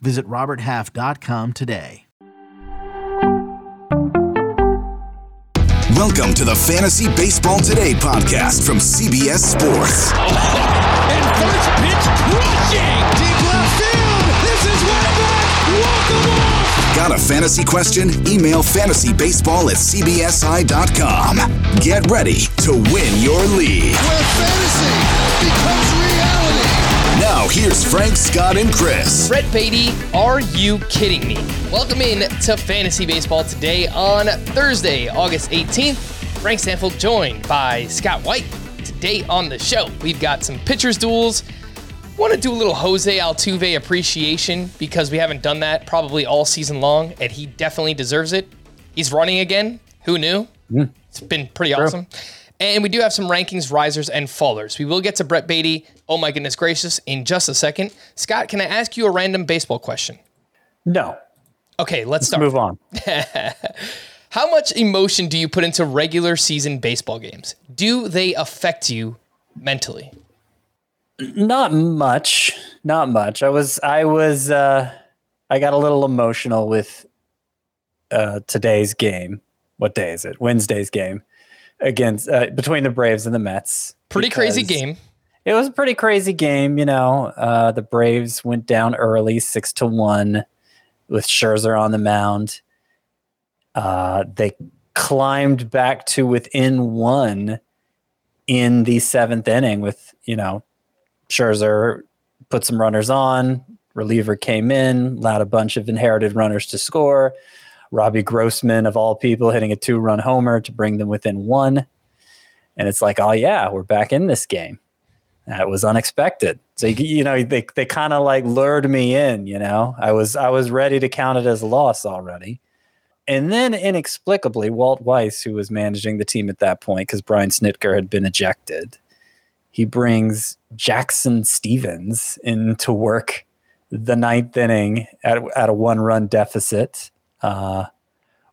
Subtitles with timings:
[0.00, 2.04] Visit RobertHalf.com today.
[5.96, 10.12] Welcome to the Fantasy Baseball Today podcast from CBS Sports.
[10.14, 14.26] and first pitch crushing deep left field.
[14.46, 15.50] This is way back.
[15.82, 16.96] Walk off.
[16.96, 18.10] Got a fantasy question?
[18.28, 21.36] Email fantasybaseball at cbsi.com.
[21.80, 23.94] Get ready to win your league.
[23.94, 24.94] Where fantasy
[25.42, 26.07] becomes reality.
[27.48, 29.26] Now, here's Frank, Scott, and Chris.
[29.26, 31.36] Brett Baty, are you kidding me?
[31.72, 35.96] Welcome in to Fantasy Baseball today on Thursday, August 18th.
[36.40, 38.44] Frank Stampfl joined by Scott White.
[38.84, 41.42] Today on the show, we've got some pitchers duels.
[42.18, 46.44] Want to do a little Jose Altuve appreciation because we haven't done that probably all
[46.44, 48.46] season long, and he definitely deserves it.
[48.94, 49.80] He's running again.
[50.04, 50.46] Who knew?
[50.70, 50.82] Hmm.
[51.08, 52.08] It's been pretty awesome.
[52.60, 54.78] And we do have some rankings, risers, and fallers.
[54.78, 55.86] We will get to Brett Baty.
[56.08, 56.98] Oh my goodness gracious!
[57.06, 60.18] In just a second, Scott, can I ask you a random baseball question?
[60.84, 61.16] No.
[61.80, 62.42] Okay, let's Let's start.
[62.42, 62.78] move on.
[64.30, 67.54] How much emotion do you put into regular season baseball games?
[67.72, 69.16] Do they affect you
[69.54, 70.10] mentally?
[71.20, 72.52] Not much.
[72.84, 73.42] Not much.
[73.42, 74.92] I was I was uh
[75.50, 77.06] I got a little emotional with
[78.10, 79.40] uh today's game.
[79.76, 80.40] What day is it?
[80.40, 81.22] Wednesday's game
[81.80, 83.94] against uh, between the Braves and the Mets.
[84.08, 84.96] Pretty crazy game.
[85.44, 87.26] It was a pretty crazy game, you know.
[87.36, 90.44] Uh the Braves went down early 6 to 1
[91.08, 92.60] with Scherzer on the mound.
[93.74, 94.52] Uh they
[94.94, 97.60] climbed back to within 1
[98.46, 100.64] in the 7th inning with, you know,
[101.28, 102.00] Scherzer
[102.48, 103.64] put some runners on.
[103.94, 107.34] Reliever came in, allowed a bunch of inherited runners to score.
[107.90, 111.86] Robbie Grossman, of all people, hitting a two run homer to bring them within one.
[112.76, 114.78] And it's like, oh, yeah, we're back in this game.
[115.46, 116.60] That was unexpected.
[116.76, 120.36] So, you, know, they, they kind of like lured me in, you know, I was,
[120.36, 122.60] I was ready to count it as a loss already.
[123.26, 127.50] And then inexplicably, Walt Weiss, who was managing the team at that point, because Brian
[127.50, 128.98] Snitker had been ejected,
[129.70, 133.46] he brings Jackson Stephens in to work
[133.90, 137.10] the ninth inning at, at a one run deficit.
[137.42, 137.86] Uh,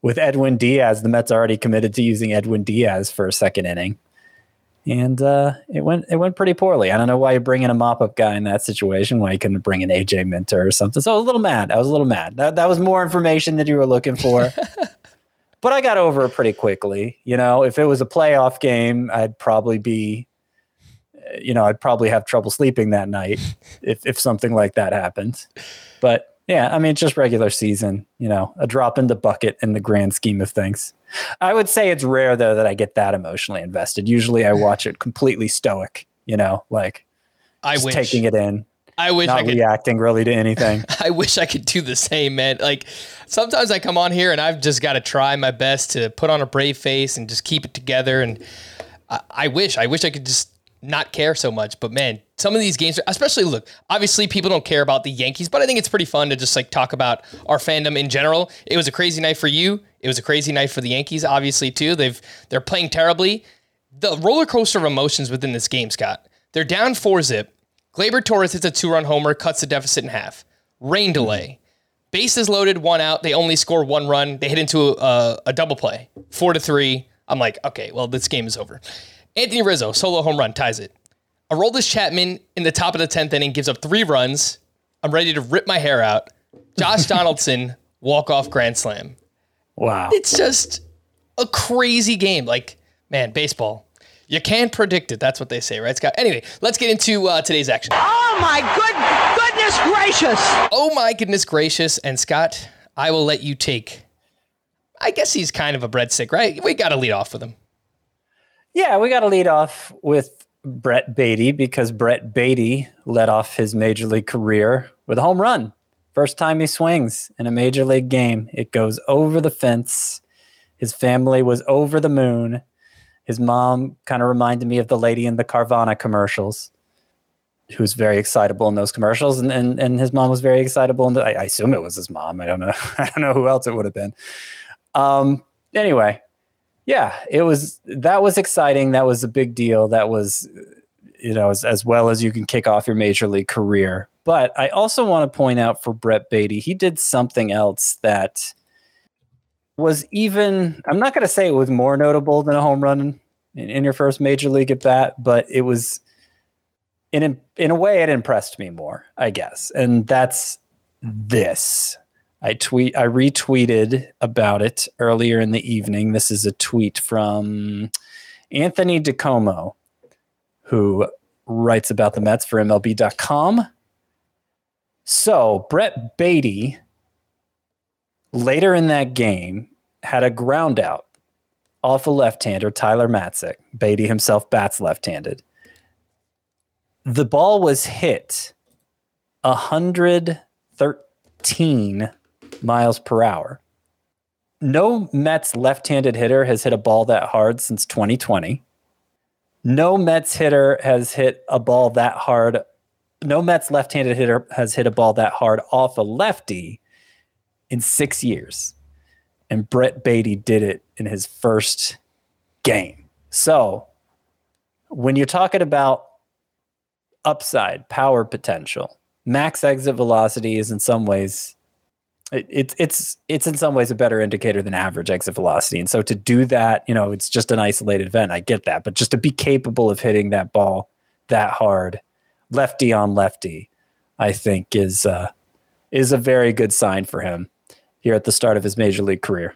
[0.01, 3.97] with Edwin Diaz, the Mets already committed to using Edwin Diaz for a second inning.
[4.87, 6.91] And uh, it went it went pretty poorly.
[6.91, 9.17] I don't know why you bring in a mop up guy in that situation.
[9.17, 11.01] Why you couldn't bring in AJ Minter or something.
[11.01, 11.71] So I was a little mad.
[11.71, 12.37] I was a little mad.
[12.37, 14.53] That that was more information that you were looking for.
[15.61, 17.17] but I got over it pretty quickly.
[17.23, 20.27] You know, if it was a playoff game, I'd probably be
[21.41, 23.39] you know, I'd probably have trouble sleeping that night
[23.81, 25.45] if, if something like that happened.
[26.01, 29.57] But yeah, I mean, it's just regular season, you know, a drop in the bucket
[29.61, 30.93] in the grand scheme of things.
[31.41, 34.07] I would say it's rare though that I get that emotionally invested.
[34.07, 37.05] Usually I watch it completely stoic, you know, like
[37.63, 37.95] I just wish.
[37.95, 38.65] taking it in,
[38.97, 39.55] I wish I not could.
[39.55, 40.83] reacting really to anything.
[40.99, 42.57] I wish I could do the same, man.
[42.59, 42.85] Like
[43.25, 46.29] sometimes I come on here and I've just got to try my best to put
[46.29, 48.21] on a brave face and just keep it together.
[48.21, 48.43] And
[49.09, 50.51] I, I wish, I wish I could just
[50.81, 51.79] not care so much.
[51.79, 55.49] But man, some of these games, especially look, obviously people don't care about the Yankees,
[55.49, 58.51] but I think it's pretty fun to just like talk about our fandom in general.
[58.65, 59.79] It was a crazy night for you.
[59.99, 61.95] It was a crazy night for the Yankees, obviously too.
[61.95, 62.19] They've
[62.49, 63.43] they're playing terribly.
[63.97, 66.27] The roller coaster of emotions within this game, Scott.
[66.51, 67.53] They're down four zip.
[67.93, 70.43] Gleyber Torres hits a two run homer, cuts the deficit in half.
[70.79, 71.59] Rain delay.
[72.11, 73.23] Bases loaded, one out.
[73.23, 74.37] They only score one run.
[74.37, 77.07] They hit into a, a double play, four to three.
[77.27, 78.79] I'm like, okay, well, this game is over.
[79.35, 80.95] Anthony Rizzo, solo home run, ties it.
[81.51, 84.59] Aroldis Chapman in the top of the 10th inning gives up three runs.
[85.03, 86.29] I'm ready to rip my hair out.
[86.79, 89.15] Josh Donaldson, walk off grand slam.
[89.75, 90.09] Wow.
[90.11, 90.81] It's just
[91.37, 92.45] a crazy game.
[92.45, 92.77] Like,
[93.09, 93.87] man, baseball.
[94.27, 95.19] You can't predict it.
[95.19, 96.13] That's what they say, right, Scott?
[96.17, 97.91] Anyway, let's get into uh, today's action.
[97.93, 98.95] Oh my good
[99.39, 100.39] goodness gracious!
[100.71, 101.99] Oh my goodness gracious.
[101.99, 102.67] And Scott,
[102.97, 104.01] I will let you take.
[104.99, 106.63] I guess he's kind of a breadstick, right?
[106.63, 107.53] We got to lead off with him.
[108.75, 113.73] Yeah, we got to lead off with Brett Baty because Brett Baty led off his
[113.73, 115.73] major league career with a home run.
[116.13, 120.21] First time he swings in a major league game, it goes over the fence.
[120.77, 122.61] His family was over the moon.
[123.25, 126.71] His mom kind of reminded me of the lady in the Carvana commercials.
[127.77, 131.07] who's very excitable in those commercials, and and, and his mom was very excitable.
[131.07, 132.39] And I, I assume it was his mom.
[132.41, 132.73] I don't know.
[132.97, 134.13] I don't know who else it would have been.
[134.93, 135.43] Um.
[135.73, 136.21] Anyway,
[136.85, 138.91] yeah, it was that was exciting.
[138.91, 139.87] That was a big deal.
[139.87, 140.47] That was,
[141.19, 144.09] you know, as, as well as you can kick off your major league career.
[144.23, 148.53] But I also want to point out for Brett Baty, he did something else that
[149.77, 150.81] was even.
[150.87, 153.19] I'm not going to say it was more notable than a home run
[153.55, 155.99] in, in your first major league at bat, but it was
[157.11, 159.71] in in a way it impressed me more, I guess.
[159.71, 160.59] And that's
[161.01, 161.97] this.
[162.45, 166.11] I tweet I retweeted about it earlier in the evening.
[166.11, 167.89] This is a tweet from
[168.51, 169.73] Anthony DiComo,
[170.65, 171.09] who
[171.47, 173.65] writes about the Mets for MLB.com.
[175.05, 176.77] So Brett Baty
[178.31, 179.69] later in that game
[180.03, 181.07] had a ground out
[181.81, 183.55] off a left-hander, Tyler Matzek.
[183.75, 185.41] Baty himself bats left-handed.
[187.05, 188.53] The ball was hit
[189.41, 192.09] 113
[192.63, 193.61] miles per hour.
[194.61, 198.63] No Mets left handed hitter has hit a ball that hard since 2020.
[199.63, 202.59] No Mets hitter has hit a ball that hard.
[203.23, 206.79] No Mets left handed hitter has hit a ball that hard off a lefty
[207.69, 208.73] in six years.
[209.49, 211.97] And Brett Baty did it in his first
[212.63, 213.09] game.
[213.29, 213.87] So
[214.89, 216.05] when you're talking about
[217.25, 221.55] upside, power potential, max exit velocity is in some ways
[222.31, 225.79] it, it's it's it's in some ways a better indicator than average exit velocity.
[225.79, 228.31] And so to do that, you know, it's just an isolated event.
[228.31, 230.89] I get that, but just to be capable of hitting that ball
[231.27, 231.99] that hard,
[232.51, 233.69] lefty on lefty,
[234.17, 235.31] I think is uh,
[235.91, 237.49] is a very good sign for him
[237.99, 239.55] here at the start of his major league career.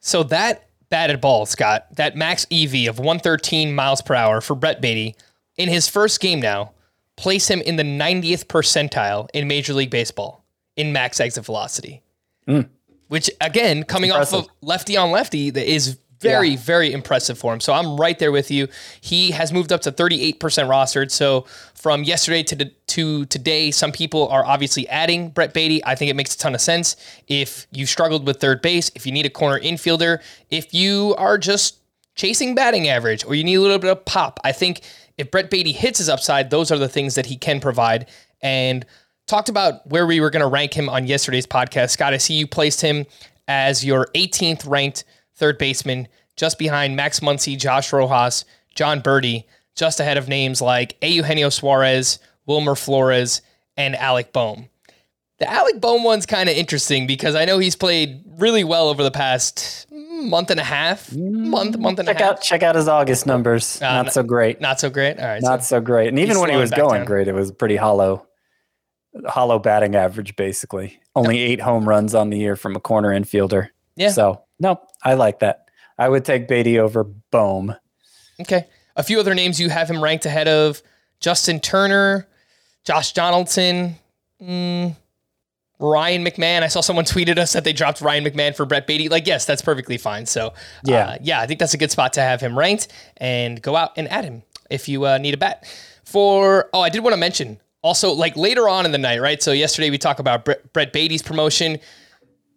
[0.00, 4.80] So that batted ball, Scott, that max EV of 113 miles per hour for Brett
[4.80, 5.16] Baty
[5.56, 6.72] in his first game now,
[7.16, 10.43] place him in the 90th percentile in Major League Baseball
[10.76, 12.02] in max exit velocity.
[12.48, 12.68] Mm.
[13.08, 16.58] Which again, coming off of lefty on lefty, that is very, yeah.
[16.58, 17.60] very impressive for him.
[17.60, 18.68] So I'm right there with you.
[19.00, 21.10] He has moved up to 38% rostered.
[21.10, 21.42] So
[21.74, 25.84] from yesterday to to today, some people are obviously adding Brett Baty.
[25.84, 26.96] I think it makes a ton of sense.
[27.28, 31.36] If you struggled with third base, if you need a corner infielder, if you are
[31.36, 31.78] just
[32.14, 34.80] chasing batting average or you need a little bit of pop, I think
[35.18, 38.06] if Brett Baty hits his upside, those are the things that he can provide.
[38.40, 38.86] And
[39.26, 41.90] talked about where we were going to rank him on yesterday's podcast.
[41.90, 43.06] Scott, I see you placed him
[43.48, 45.04] as your 18th ranked
[45.34, 48.44] third baseman, just behind Max Muncy, Josh Rojas,
[48.74, 49.44] Jon Berti,
[49.74, 53.42] just ahead of names like Eugenio Suarez, Wilmer Flores,
[53.76, 54.68] and Alec Bohm.
[55.38, 59.02] The Alec Bohm one's kind of interesting because I know he's played really well over
[59.02, 62.32] the past month and a half, month, month and check a half.
[62.34, 63.82] Out, check out his August numbers.
[63.82, 64.60] Uh, not, so great.
[64.60, 65.18] Not so great.
[65.18, 65.42] All right.
[65.42, 66.08] Not so, so great.
[66.08, 67.06] And even when he was going down.
[67.06, 68.26] great, it was pretty hollow
[69.26, 71.00] hollow batting average, basically.
[71.14, 73.68] Only eight home runs on the year from a corner infielder.
[73.96, 74.10] Yeah.
[74.10, 75.68] So, no, I like that.
[75.98, 77.74] I would take Baty over Bohm.
[78.40, 78.66] Okay.
[78.96, 80.82] A few other names you have him ranked ahead of
[81.20, 82.26] Justin Turner,
[82.84, 83.96] Josh Donaldson,
[84.42, 84.96] mm,
[85.78, 86.62] Ryan McMahon.
[86.62, 89.08] I saw someone tweeted us that they dropped Ryan McMahon for Brett Baty.
[89.08, 90.26] Like, yes, that's perfectly fine.
[90.26, 93.60] So, yeah, uh, yeah, I think that's a good spot to have him ranked and
[93.60, 95.66] go out and add him if you uh, need a bat.
[96.04, 99.42] For oh, I did want to mention also, like later on in the night, right?
[99.42, 101.78] So yesterday we talked about Brett, Baty's promotion,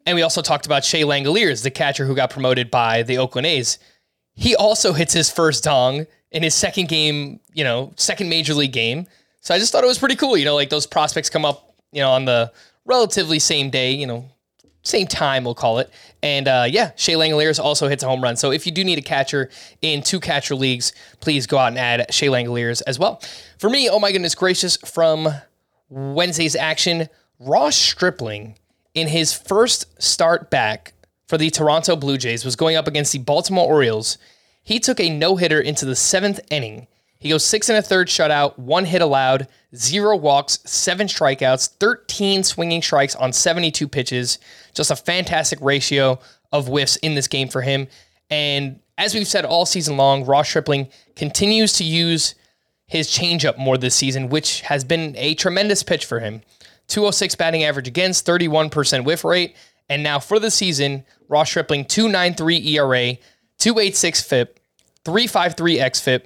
[0.05, 3.45] and we also talked about Shea Langeliers, the catcher who got promoted by the Oakland
[3.45, 3.77] A's.
[4.35, 8.71] He also hits his first dong in his second game, you know, second major league
[8.71, 9.05] game.
[9.41, 10.37] So I just thought it was pretty cool.
[10.37, 12.53] You know, like those prospects come up, you know, on the
[12.85, 14.29] relatively same day, you know,
[14.83, 15.91] same time, we'll call it.
[16.23, 18.37] And uh, yeah, Shea Langeliers also hits a home run.
[18.37, 19.49] So if you do need a catcher
[19.81, 23.21] in two catcher leagues, please go out and add Shea Langeliers as well.
[23.57, 25.29] For me, oh my goodness gracious, from
[25.89, 27.09] Wednesday's action,
[27.39, 28.57] Ross Stripling
[28.93, 30.93] in his first start back
[31.27, 34.17] for the Toronto Blue Jays was going up against the Baltimore Orioles.
[34.63, 36.87] He took a no hitter into the seventh inning
[37.19, 42.43] he goes six and a third shutout, one hit allowed, zero walks, seven strikeouts, 13
[42.43, 44.37] swinging strikes on 72 pitches.
[44.73, 46.19] Just a fantastic ratio
[46.51, 47.87] of whiffs in this game for him.
[48.29, 52.35] And as we've said all season long, Ross Stripling continues to use
[52.87, 56.41] his changeup more this season, which has been a tremendous pitch for him.
[56.87, 59.55] 206 batting average against, 31% whiff rate.
[59.89, 63.17] And now for the season, Ross Stripling 293 ERA,
[63.57, 64.59] 286 FIP,
[65.03, 66.23] 353 XFIP,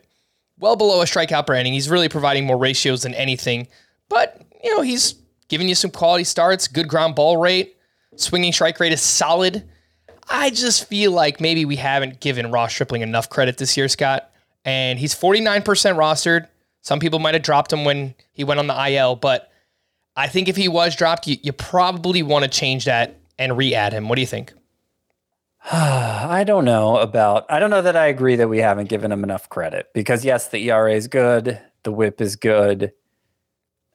[0.60, 1.74] well below a strikeout per inning.
[1.74, 3.68] He's really providing more ratios than anything.
[4.10, 5.15] But, you know, he's
[5.48, 7.75] giving you some quality starts, good ground ball rate,
[8.15, 9.63] swinging strike rate is solid.
[10.30, 14.30] I just feel like maybe we haven't given Ross Stripling enough credit this year, Scott.
[14.65, 16.48] And he's 49% rostered.
[16.82, 19.51] Some people might have dropped him when he went on the IL, but
[20.15, 23.94] I think if he was dropped, you, you probably want to change that and re-add
[23.94, 24.10] him.
[24.10, 24.53] What do you think?
[25.72, 27.46] I don't know about.
[27.50, 30.48] I don't know that I agree that we haven't given him enough credit because yes,
[30.48, 32.94] the ERA is good, the WHIP is good.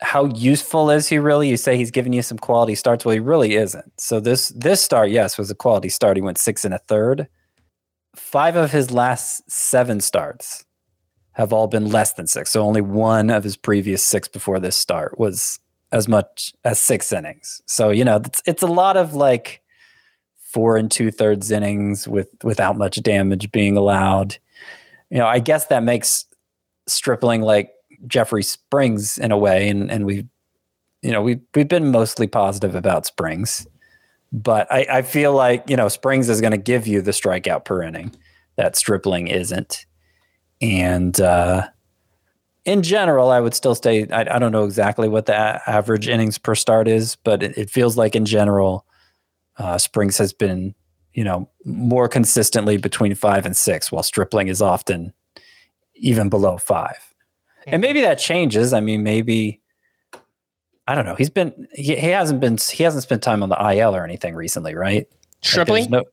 [0.01, 1.49] How useful is he really?
[1.49, 3.05] You say he's giving you some quality starts.
[3.05, 3.93] Well, he really isn't.
[3.99, 6.17] So this this start, yes, was a quality start.
[6.17, 7.29] He went six and a third.
[8.17, 10.65] Five of his last seven starts
[11.33, 12.51] have all been less than six.
[12.51, 15.59] So only one of his previous six before this start was
[15.93, 17.61] as much as six innings.
[17.67, 19.63] So you know, it's, it's a lot of like
[20.57, 24.39] four and two thirds innings with without much damage being allowed.
[25.11, 26.25] You know, I guess that makes
[26.89, 27.73] Stripling like
[28.07, 30.27] Jeffrey Springs in a way, and and we,
[31.03, 33.67] you know, we we've been mostly positive about Springs,
[34.33, 37.65] but I, I feel like you know Springs is going to give you the strikeout
[37.65, 38.15] per inning
[38.57, 39.87] that Stripling isn't,
[40.61, 41.69] and uh,
[42.65, 46.09] in general, I would still say I, I don't know exactly what the a- average
[46.09, 48.85] innings per start is, but it, it feels like in general
[49.59, 50.75] uh, Springs has been,
[51.15, 55.13] you know, more consistently between five and six, while Stripling is often
[55.95, 57.15] even below five.
[57.67, 58.73] And maybe that changes.
[58.73, 59.61] I mean, maybe
[60.87, 61.15] I don't know.
[61.17, 64.35] He's been he, he hasn't been he hasn't spent time on the IL or anything
[64.35, 65.07] recently, right?
[65.43, 65.85] Stripling?
[65.85, 66.05] Like, no,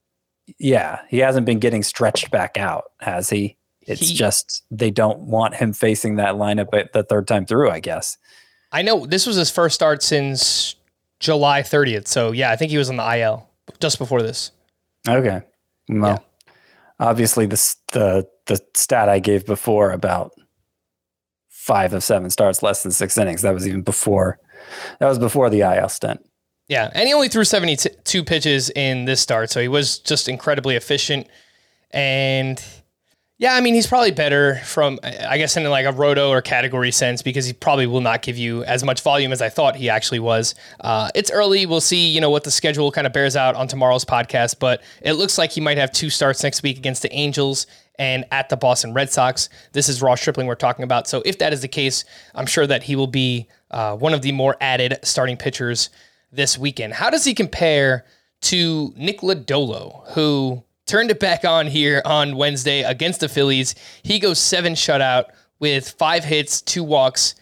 [0.58, 3.58] yeah, he hasn't been getting stretched back out, has he?
[3.86, 7.70] It's He- just they don't want him facing that lineup at the third time through,
[7.70, 8.18] I guess.
[8.72, 10.75] I know this was his first start since
[11.20, 12.08] July 30th.
[12.08, 13.48] So yeah, I think he was on the IL
[13.80, 14.51] just before this.
[15.08, 15.42] Okay.
[15.89, 16.25] Well,
[17.00, 20.32] obviously the the the stat I gave before about
[21.50, 23.42] five of seven starts less than six innings.
[23.44, 24.39] That was even before.
[25.00, 26.25] That was before the IL stint.
[26.67, 30.75] Yeah, and he only threw 72 pitches in this start, so he was just incredibly
[30.75, 31.27] efficient.
[31.91, 32.63] And
[33.38, 36.91] yeah, I mean, he's probably better from, I guess, in like a roto or category
[36.91, 39.89] sense because he probably will not give you as much volume as I thought he
[39.89, 40.55] actually was.
[40.79, 41.65] Uh, it's early.
[41.65, 44.82] We'll see, you know, what the schedule kind of bears out on tomorrow's podcast, but
[45.01, 47.67] it looks like he might have two starts next week against the Angels
[48.00, 49.50] and at the Boston Red Sox.
[49.74, 51.08] This is Ross Stripling we're talking about.
[51.08, 54.22] So if that is the case, I'm sure that he will be uh, one of
[54.22, 55.89] the more added starting pitchers
[56.32, 56.94] this weekend.
[56.94, 58.06] How does he compare
[58.42, 63.75] to Nick Lodolo, who turned it back on here on Wednesday against the Phillies?
[64.03, 65.25] He goes seven shutout
[65.60, 67.36] with five hits, two walks,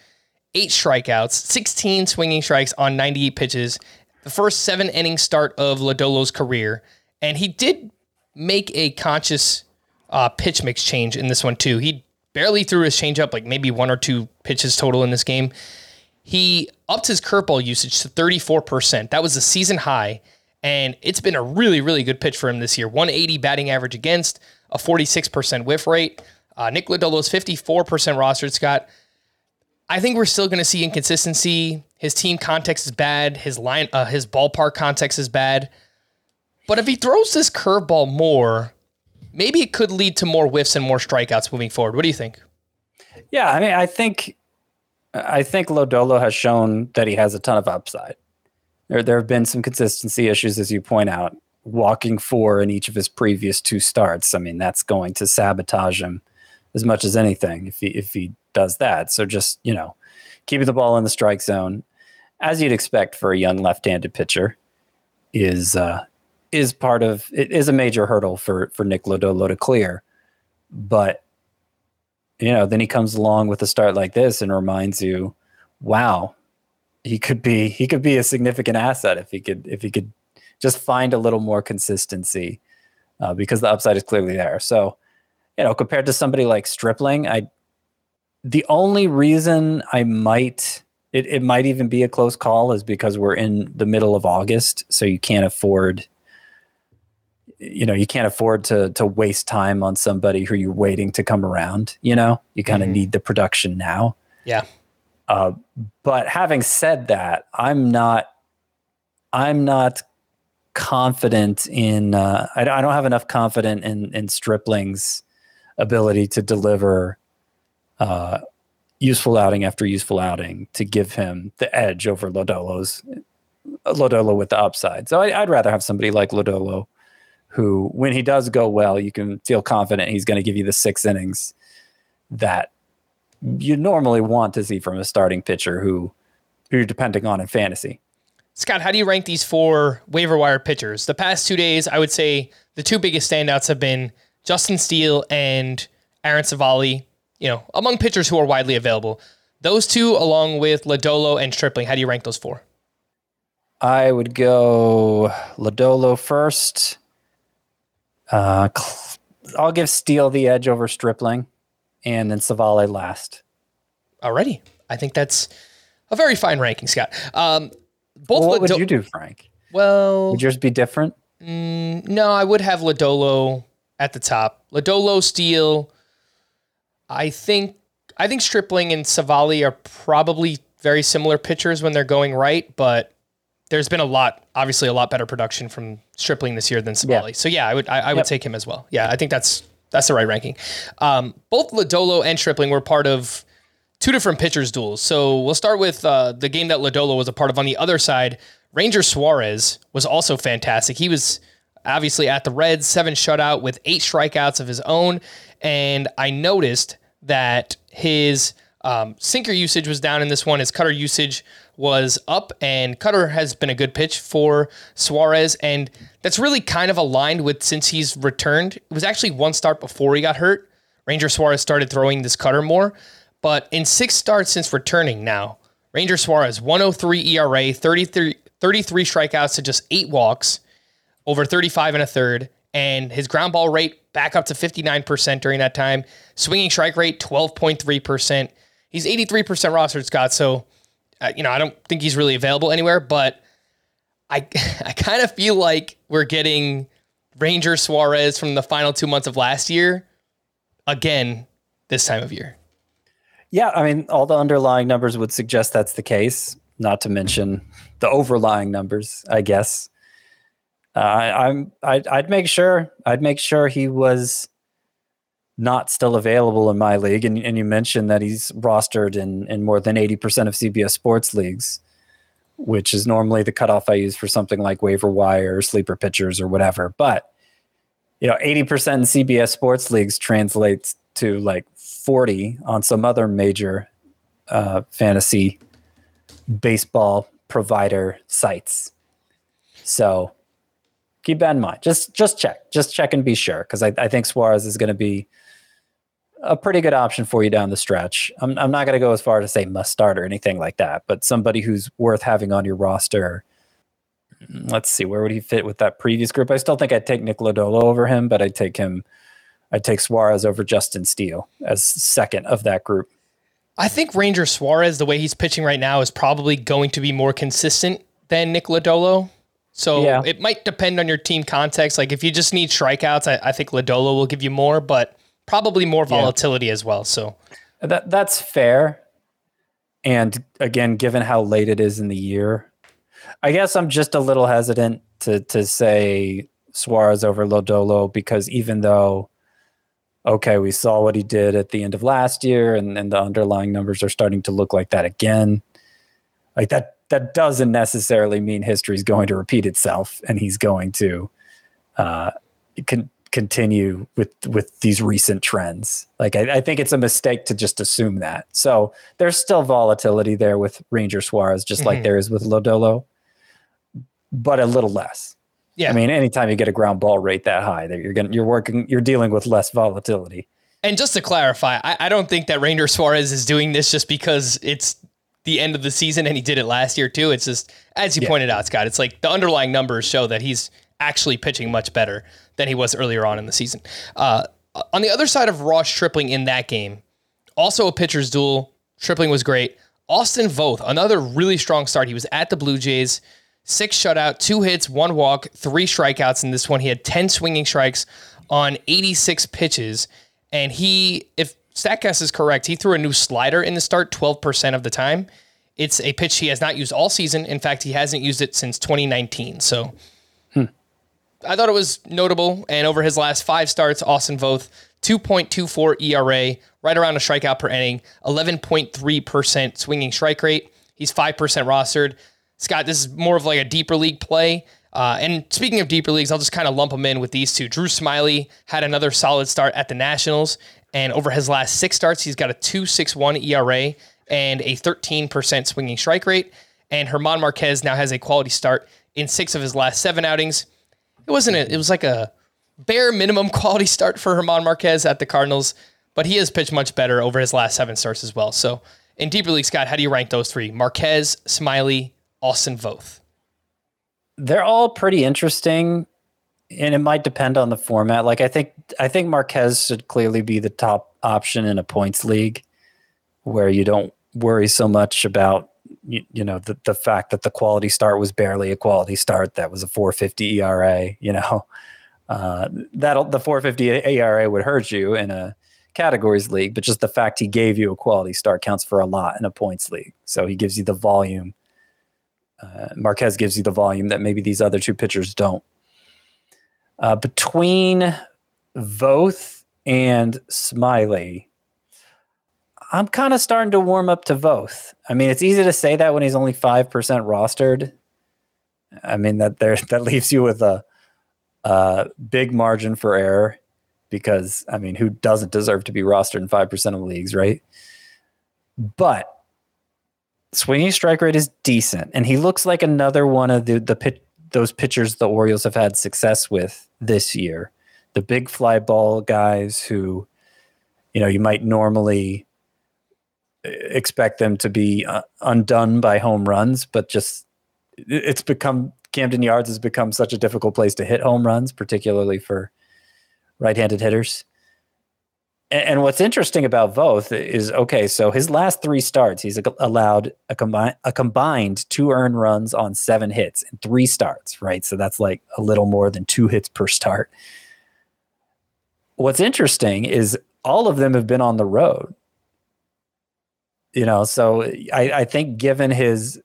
[0.56, 3.80] eight strikeouts, 16 swinging strikes on 98 pitches.
[4.24, 6.84] The first seven inning start of Lodolo's career.
[7.22, 7.92] And he did
[8.36, 9.64] make a conscious
[10.10, 11.80] uh, pitch mix change in this one, too.
[11.80, 15.52] He barely threw his changeup, like maybe one or two pitches total in this game
[16.24, 19.10] he upped his curveball usage to 34%.
[19.10, 20.22] That was a season high,
[20.62, 22.88] and it's been a really, really good pitch for him this year.
[22.88, 26.22] 180 batting average against, a 46% whiff rate.
[26.56, 28.88] Uh, Nick Lodolo's 54% rostered, Scott.
[29.90, 31.84] I think we're still going to see inconsistency.
[31.98, 33.38] His team context is bad.
[33.38, 35.70] His line, uh, his ballpark context is bad.
[36.68, 38.74] But if he throws this curveball more,
[39.34, 41.96] maybe it could lead to more whiffs and more strikeouts moving forward.
[41.96, 42.40] What do you think?
[43.32, 44.38] Yeah, I mean, I think
[45.14, 48.16] I think Lodolo has shown that he has a ton of upside.
[48.88, 51.36] There, there have been some consistency issues, as you point out.
[51.64, 54.34] Walking four in each of his previous two starts.
[54.34, 56.22] I mean, that's going to sabotage him
[56.74, 59.12] as much as anything if he if he does that.
[59.12, 59.96] So just you know,
[60.48, 61.84] keeping the ball in the strike zone,
[62.40, 64.58] as you'd expect for a young left-handed pitcher,
[65.34, 66.04] is uh,
[66.52, 70.04] is part of it is a major hurdle for for Nick Lodolo to clear.
[70.72, 71.24] But
[72.42, 75.36] you know, then he comes along with a start like this and reminds you,
[75.80, 76.36] wow,
[77.04, 80.12] he could be he could be a significant asset if he could if he could
[80.60, 82.60] just find a little more consistency
[83.20, 84.60] uh, because the upside is clearly there.
[84.60, 84.98] So,
[85.58, 87.50] you know, compared to somebody like Stripling, I
[88.44, 90.84] the only reason I might
[91.14, 94.26] it, it might even be a close call is because we're in the middle of
[94.26, 96.08] August, so you can't afford
[97.64, 101.24] you know you can't afford to to waste time on somebody who you're waiting to
[101.24, 102.94] come around you know you kind of Mhm.
[102.94, 104.16] need the production now
[104.46, 104.64] Yeah.
[105.28, 105.52] uh,
[106.04, 108.26] but having said that i'm not
[109.32, 110.02] i'm not
[110.74, 115.22] confident in uh, I, I don't have enough confidence in in stripling's
[115.78, 117.18] ability to deliver
[118.00, 118.40] uh,
[119.00, 123.04] useful outing after useful outing to give him the edge over lodolo's
[123.86, 126.88] lodolo with the upside so I, i'd rather have somebody like lodolo
[127.52, 130.64] who, when he does go well, you can feel confident he's going to give you
[130.64, 131.54] the six innings
[132.30, 132.72] that
[133.42, 136.14] you normally want to see from a starting pitcher who,
[136.70, 138.00] who you're depending on in fantasy.
[138.54, 141.06] Scott, how do you rank these four waiver wire pitchers?
[141.06, 144.12] The past two days, I would say the two biggest standouts have been
[144.44, 145.86] Justin Steele and
[146.24, 147.06] Aaron Civale.
[147.40, 149.20] you know, among pitchers who are widely available.
[149.62, 152.64] Those two, along with Lodolo and Stripling, how do you rank those four?
[153.82, 156.98] I would go Lodolo first.
[158.32, 158.70] Uh,
[159.58, 161.48] I'll give Steele the edge over Stripling,
[162.06, 163.44] and then Civale last.
[164.24, 165.50] Already, I think that's
[166.12, 167.12] a very fine ranking, Scott.
[167.34, 167.72] Um,
[168.16, 169.50] both Well, what Lodo- would you do, Frank?
[169.74, 171.14] Well, Would yours be different?
[171.40, 173.64] no, I would have Lodolo
[173.98, 174.64] at the top.
[174.72, 175.92] Lodolo, Steele.
[177.10, 177.76] I think
[178.18, 183.14] I think Stripling and Civale are probably very similar pitchers when they're going right, but
[183.72, 187.28] there's been a lot, obviously, a lot better production from Stripling this year than Civale.
[187.30, 187.34] Yeah.
[187.34, 188.26] So yeah, I would I, I would Yep.
[188.28, 188.86] take him as well.
[188.92, 190.56] Yeah, I think that's that's the right ranking.
[191.00, 193.44] Um, both Lodolo and Stripling were part of
[194.00, 195.02] two different pitchers duels.
[195.02, 197.58] So we'll start with uh, the game that Lodolo was a part of.
[197.60, 198.38] On the other side,
[198.74, 200.98] Ranger Suarez was also fantastic.
[200.98, 201.40] He was
[201.86, 205.20] obviously at the Reds, seven shutout with eight strikeouts of his own.
[205.62, 210.60] And I noticed that his um, sinker usage was down in this one.
[210.60, 211.46] His cutter usage
[211.78, 215.56] was up, and cutter has been a good pitch for Suarez.
[215.56, 215.90] And
[216.22, 218.78] that's really kind of aligned with since he's returned.
[218.78, 220.70] It was actually one start before he got hurt.
[221.06, 222.94] Ranger Suarez started throwing this cutter more.
[223.42, 225.58] But in six starts since returning now,
[225.94, 230.60] Ranger Suarez, 103 ERA, 33, 33 strikeouts to just eight walks,
[231.26, 235.60] over 35 and a third, and his ground ball rate back up to 59% during
[235.60, 236.04] that time.
[236.36, 238.50] Swinging strike rate, 12.3%.
[238.92, 240.34] He's 83% rostered, Scott.
[240.34, 240.66] So,
[241.20, 243.42] uh, you know, I don't think he's really available anywhere, but
[244.30, 244.48] I,
[244.86, 246.88] I kind of feel like we're getting
[247.40, 250.08] Ranger Suarez from the final two months of last year
[250.86, 251.48] again
[251.88, 252.58] this time of year.
[253.50, 256.56] Yeah, I mean, all the underlying numbers would suggest that's the case.
[256.80, 257.62] Not to mention
[258.00, 259.90] the overlying numbers, I guess.
[260.96, 264.48] Uh, I, I'm, I'd, I'd make sure, I'd make sure he was
[265.58, 267.26] not still available in my league.
[267.26, 271.34] And, and you mentioned that he's rostered in, in more than 80% of CBS sports
[271.34, 271.80] leagues,
[272.58, 276.40] which is normally the cutoff I use for something like waiver wire or sleeper pitchers
[276.42, 276.94] or whatever.
[276.98, 277.32] But,
[278.20, 283.88] you know, 80% in CBS sports leagues translates to like 40 on some other major
[284.48, 285.60] uh, fantasy
[286.60, 288.92] baseball provider sites.
[289.84, 290.32] So
[291.24, 291.80] keep that in mind.
[291.82, 294.88] Just just check, just check and be sure, because I, I think Suarez is going
[294.88, 295.28] to be
[296.42, 298.32] a pretty good option for you down the stretch.
[298.40, 300.78] I'm I'm not going to go as far to say must start or anything like
[300.78, 303.44] that, but somebody who's worth having on your roster.
[304.52, 306.50] Mm, Let's see, where would he fit with that previous group?
[306.52, 309.04] I still think I'd take Nick Lodolo over him, but I'd take him.
[309.72, 313.10] I'd take Suarez over Justin Steele as second of that group.
[313.78, 317.12] I think Ranger Suarez, the way he's pitching right now, is probably going to be
[317.14, 319.30] more consistent than Nick Lodolo.
[319.72, 320.24] So Yeah.
[320.26, 321.98] it might depend on your team context.
[321.98, 325.18] Like if you just need strikeouts, I, I think Lodolo will give you more, but
[325.46, 327.04] probably more volatility as well.
[327.04, 327.36] So
[327.82, 329.02] That that's fair.
[330.04, 332.72] And again, given how late it is in the year,
[333.44, 338.82] I guess I'm just a little hesitant to to say Suarez over Lodolo because even
[338.82, 339.30] though
[340.26, 343.20] okay, we saw what he did at the end of last year and, and the
[343.20, 345.64] underlying numbers are starting to look like that again.
[346.56, 350.92] Like that that doesn't necessarily mean history is going to repeat itself and he's going
[350.94, 351.30] to
[351.98, 352.32] uh
[352.88, 356.08] con- continue with with these recent trends.
[356.20, 358.46] Like I, I think it's a mistake to just assume that.
[358.52, 362.04] So there's still volatility there with Ranger Suarez, just like Mhm.
[362.04, 363.06] there is with Lodolo,
[364.32, 365.36] but a little less.
[365.76, 365.90] yeah.
[365.90, 368.46] I mean, anytime you get a ground ball rate that high, that you're gonna you're
[368.46, 370.48] working you're dealing with less volatility.
[370.84, 374.08] And just to clarify, I, I don't think that Ranger Suarez is doing this just
[374.08, 374.96] because it's
[375.44, 377.32] the end of the season and he did it last year too.
[377.32, 378.28] It's just, as you Yeah.
[378.28, 380.70] pointed out, Scott, it's like the underlying numbers show that he's
[381.02, 382.24] actually pitching much better
[382.56, 383.82] than he was earlier on in the season.
[384.16, 384.44] Uh,
[384.94, 387.02] on the other side of Ross Stripling in that game,
[387.58, 388.74] also a pitcher's duel.
[388.98, 389.78] Stripling was great.
[390.08, 392.08] Austin Voth, another really strong start.
[392.08, 393.22] He was at the Blue Jays,
[393.64, 396.80] six shutout, two hits, one walk, three strikeouts in this one.
[396.80, 398.06] He had 10 swinging strikes
[398.50, 400.08] on 86 pitches.
[400.52, 404.76] And he, if StatCast is correct, he threw a new slider in the start 12%
[404.76, 405.28] of the time.
[405.78, 407.46] It's a pitch he has not used all season.
[407.46, 409.62] In fact, he hasn't used it since 2019.
[409.62, 409.94] So
[411.48, 412.66] I thought it was notable.
[412.70, 414.70] And over his last five starts, Austin Voth,
[415.02, 420.72] 2.24 ERA, right around a strikeout per inning, 11.3% swinging strike rate.
[420.96, 422.16] He's 5% rostered.
[422.58, 424.66] Scott, this is more of like a deeper league play.
[424.94, 427.54] Uh, and speaking of deeper leagues, I'll just kind of lump them in with these
[427.54, 427.70] two.
[427.70, 430.58] Drew Smyly had another solid start at the Nationals.
[430.94, 433.96] And over his last six starts, he's got a 2.61 ERA
[434.30, 436.54] and a 13% swinging strike rate.
[436.92, 440.66] And German Marquez now has a quality start in six of his last seven outings
[441.32, 442.32] it wasn't a, it was like a
[442.78, 445.74] bare minimum quality start for German Marquez at the Cardinals,
[446.14, 448.52] but he has pitched much better over his last seven starts as well.
[448.52, 448.82] So
[449.16, 450.72] in deeper league, Scott, how do you rank those three?
[450.72, 453.20] Marquez, Smyly, Austin Voth.
[454.38, 456.06] They're all pretty interesting,
[456.70, 458.26] and it might depend on the format.
[458.26, 462.26] Like I think I think Marquez should clearly be the top option in a points
[462.26, 462.64] league,
[463.44, 465.70] where you don't worry so much about
[466.08, 469.56] you, you know the the fact that the quality start was barely a quality start.
[469.56, 471.12] That was a 450 ERA.
[471.20, 471.66] You know
[472.30, 475.56] uh, that the 450 ERA would hurt you in a
[475.94, 479.06] categories league, but just the fact he gave you a quality start counts for a
[479.06, 480.14] lot in a points league.
[480.26, 481.54] So he gives you the volume.
[482.62, 485.64] Uh, Marquez gives you the volume that maybe these other two pitchers don't.
[487.00, 488.16] Uh, between
[488.76, 491.48] Voth and Smyly,
[492.92, 494.94] I'm kind of starting to warm up to both.
[495.08, 497.94] I mean, it's easy to say that when he's only five percent rostered.
[499.04, 500.84] I mean that there that leaves you with a,
[501.64, 503.58] a big margin for error
[504.10, 507.64] because I mean, who doesn't deserve to be rostered in five percent of leagues, right?
[508.78, 509.28] But
[510.54, 514.26] swinging strike rate is decent, and he looks like another one of the the pit,
[514.52, 517.72] those pitchers the Orioles have had success with this year.
[518.14, 520.28] The big fly ball guys who,
[521.14, 522.46] you know, you might normally
[523.64, 527.46] expect them to be uh, undone by home runs, but just
[527.98, 532.40] it's become Camden Yards has become such a difficult place to hit home runs, particularly
[532.40, 532.72] for
[533.60, 534.46] right-handed hitters.
[535.70, 538.08] And, and what's interesting about Voth is okay.
[538.08, 542.96] So his last three starts, he's allowed a combined a combined two earned runs on
[542.96, 544.62] seven hits and three starts.
[544.62, 547.30] Right, so that's like a little more than two hits per start.
[549.16, 552.16] What's interesting is all of them have been on the road
[553.94, 556.42] you know, so I, I think given his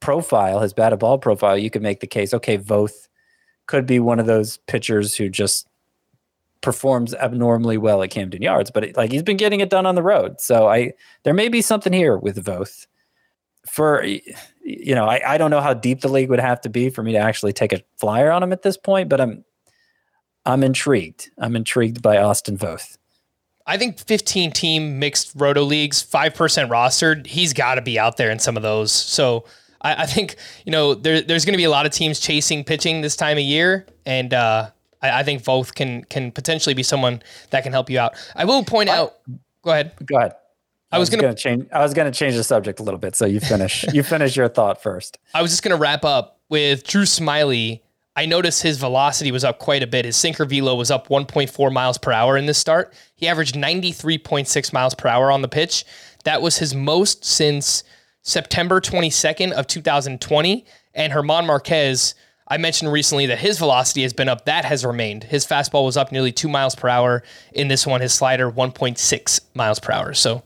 [0.00, 3.08] profile, his batted ball profile, you could make the case, okay, Voth
[3.66, 5.66] could be one of those pitchers who just
[6.60, 9.94] performs abnormally well at Camden Yards, but it, like he's been getting it done on
[9.94, 10.40] the road.
[10.40, 12.86] So I there may be something here with Voth.
[13.66, 16.90] For you know, I, I don't know how deep the league would have to be
[16.90, 19.44] for me to actually take a flyer on him at this point, but I'm
[20.46, 21.30] I'm intrigued.
[21.38, 22.96] I'm intrigued by Austin Voth.
[23.66, 26.34] I think 15 team mixed roto leagues, 5%
[26.68, 28.92] rostered, he's got to be out there in some of those.
[28.92, 29.44] So
[29.80, 32.64] I, I think, you know, there, there's going to be a lot of teams chasing
[32.64, 33.86] pitching this time of year.
[34.04, 37.98] And uh, I, I, think Voth can can potentially be someone that can help you
[37.98, 38.14] out.
[38.36, 39.14] I will point I, out,
[39.62, 39.92] go ahead.
[40.04, 40.34] Go ahead.
[40.92, 41.66] I, was, was going to change.
[41.72, 43.84] I was going to change the subject a little bit, so you finish.
[43.92, 45.18] you finish your thought first.
[45.34, 47.80] I was just going to wrap up with Drew Smyly
[48.16, 50.04] I noticed his velocity was up quite a bit.
[50.04, 52.92] His sinker velo was up 1.4 miles per hour in this start.
[53.16, 55.84] He averaged 93.6 miles per hour on the pitch.
[56.24, 57.82] That was his most since
[58.22, 60.64] September 22nd of 2020.
[60.94, 62.14] And German Marquez,
[62.46, 64.44] I mentioned recently that his velocity has been up.
[64.44, 65.24] That has remained.
[65.24, 67.24] His fastball was up nearly two miles per hour.
[67.52, 70.14] In this one, his slider 1.6 miles per hour.
[70.14, 70.44] So,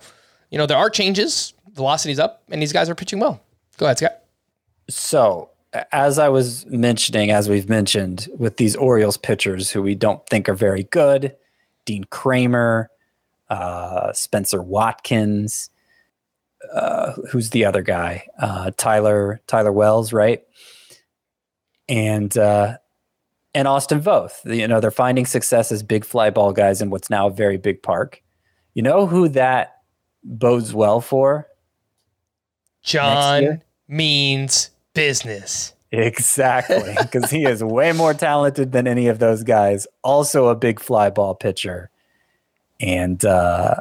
[0.50, 1.52] you know, there are changes.
[1.74, 3.42] Velocity's up, and these guys are pitching well.
[3.76, 4.22] Go ahead, Scott.
[4.88, 5.50] So
[5.92, 10.48] as I was mentioning, as we've mentioned, with these Orioles pitchers who we don't think
[10.48, 11.34] are very good,
[11.84, 12.90] Dean Kremer,
[13.50, 15.70] uh, Spencer Watkins,
[16.72, 18.26] uh, who's the other guy?
[18.38, 20.42] Uh, Tyler Tyler Wells, right?
[21.88, 22.78] And uh,
[23.54, 24.44] and Austin Voth.
[24.44, 27.56] You know, they're finding success as big fly ball guys in what's now a very
[27.56, 28.22] big park.
[28.74, 29.78] You know who that
[30.22, 31.48] bodes well for?
[32.82, 35.74] John Means business.
[35.90, 39.86] Exactly, because he is way more talented than any of those guys.
[40.02, 41.88] Also, a big fly ball pitcher,
[42.78, 43.74] and uh,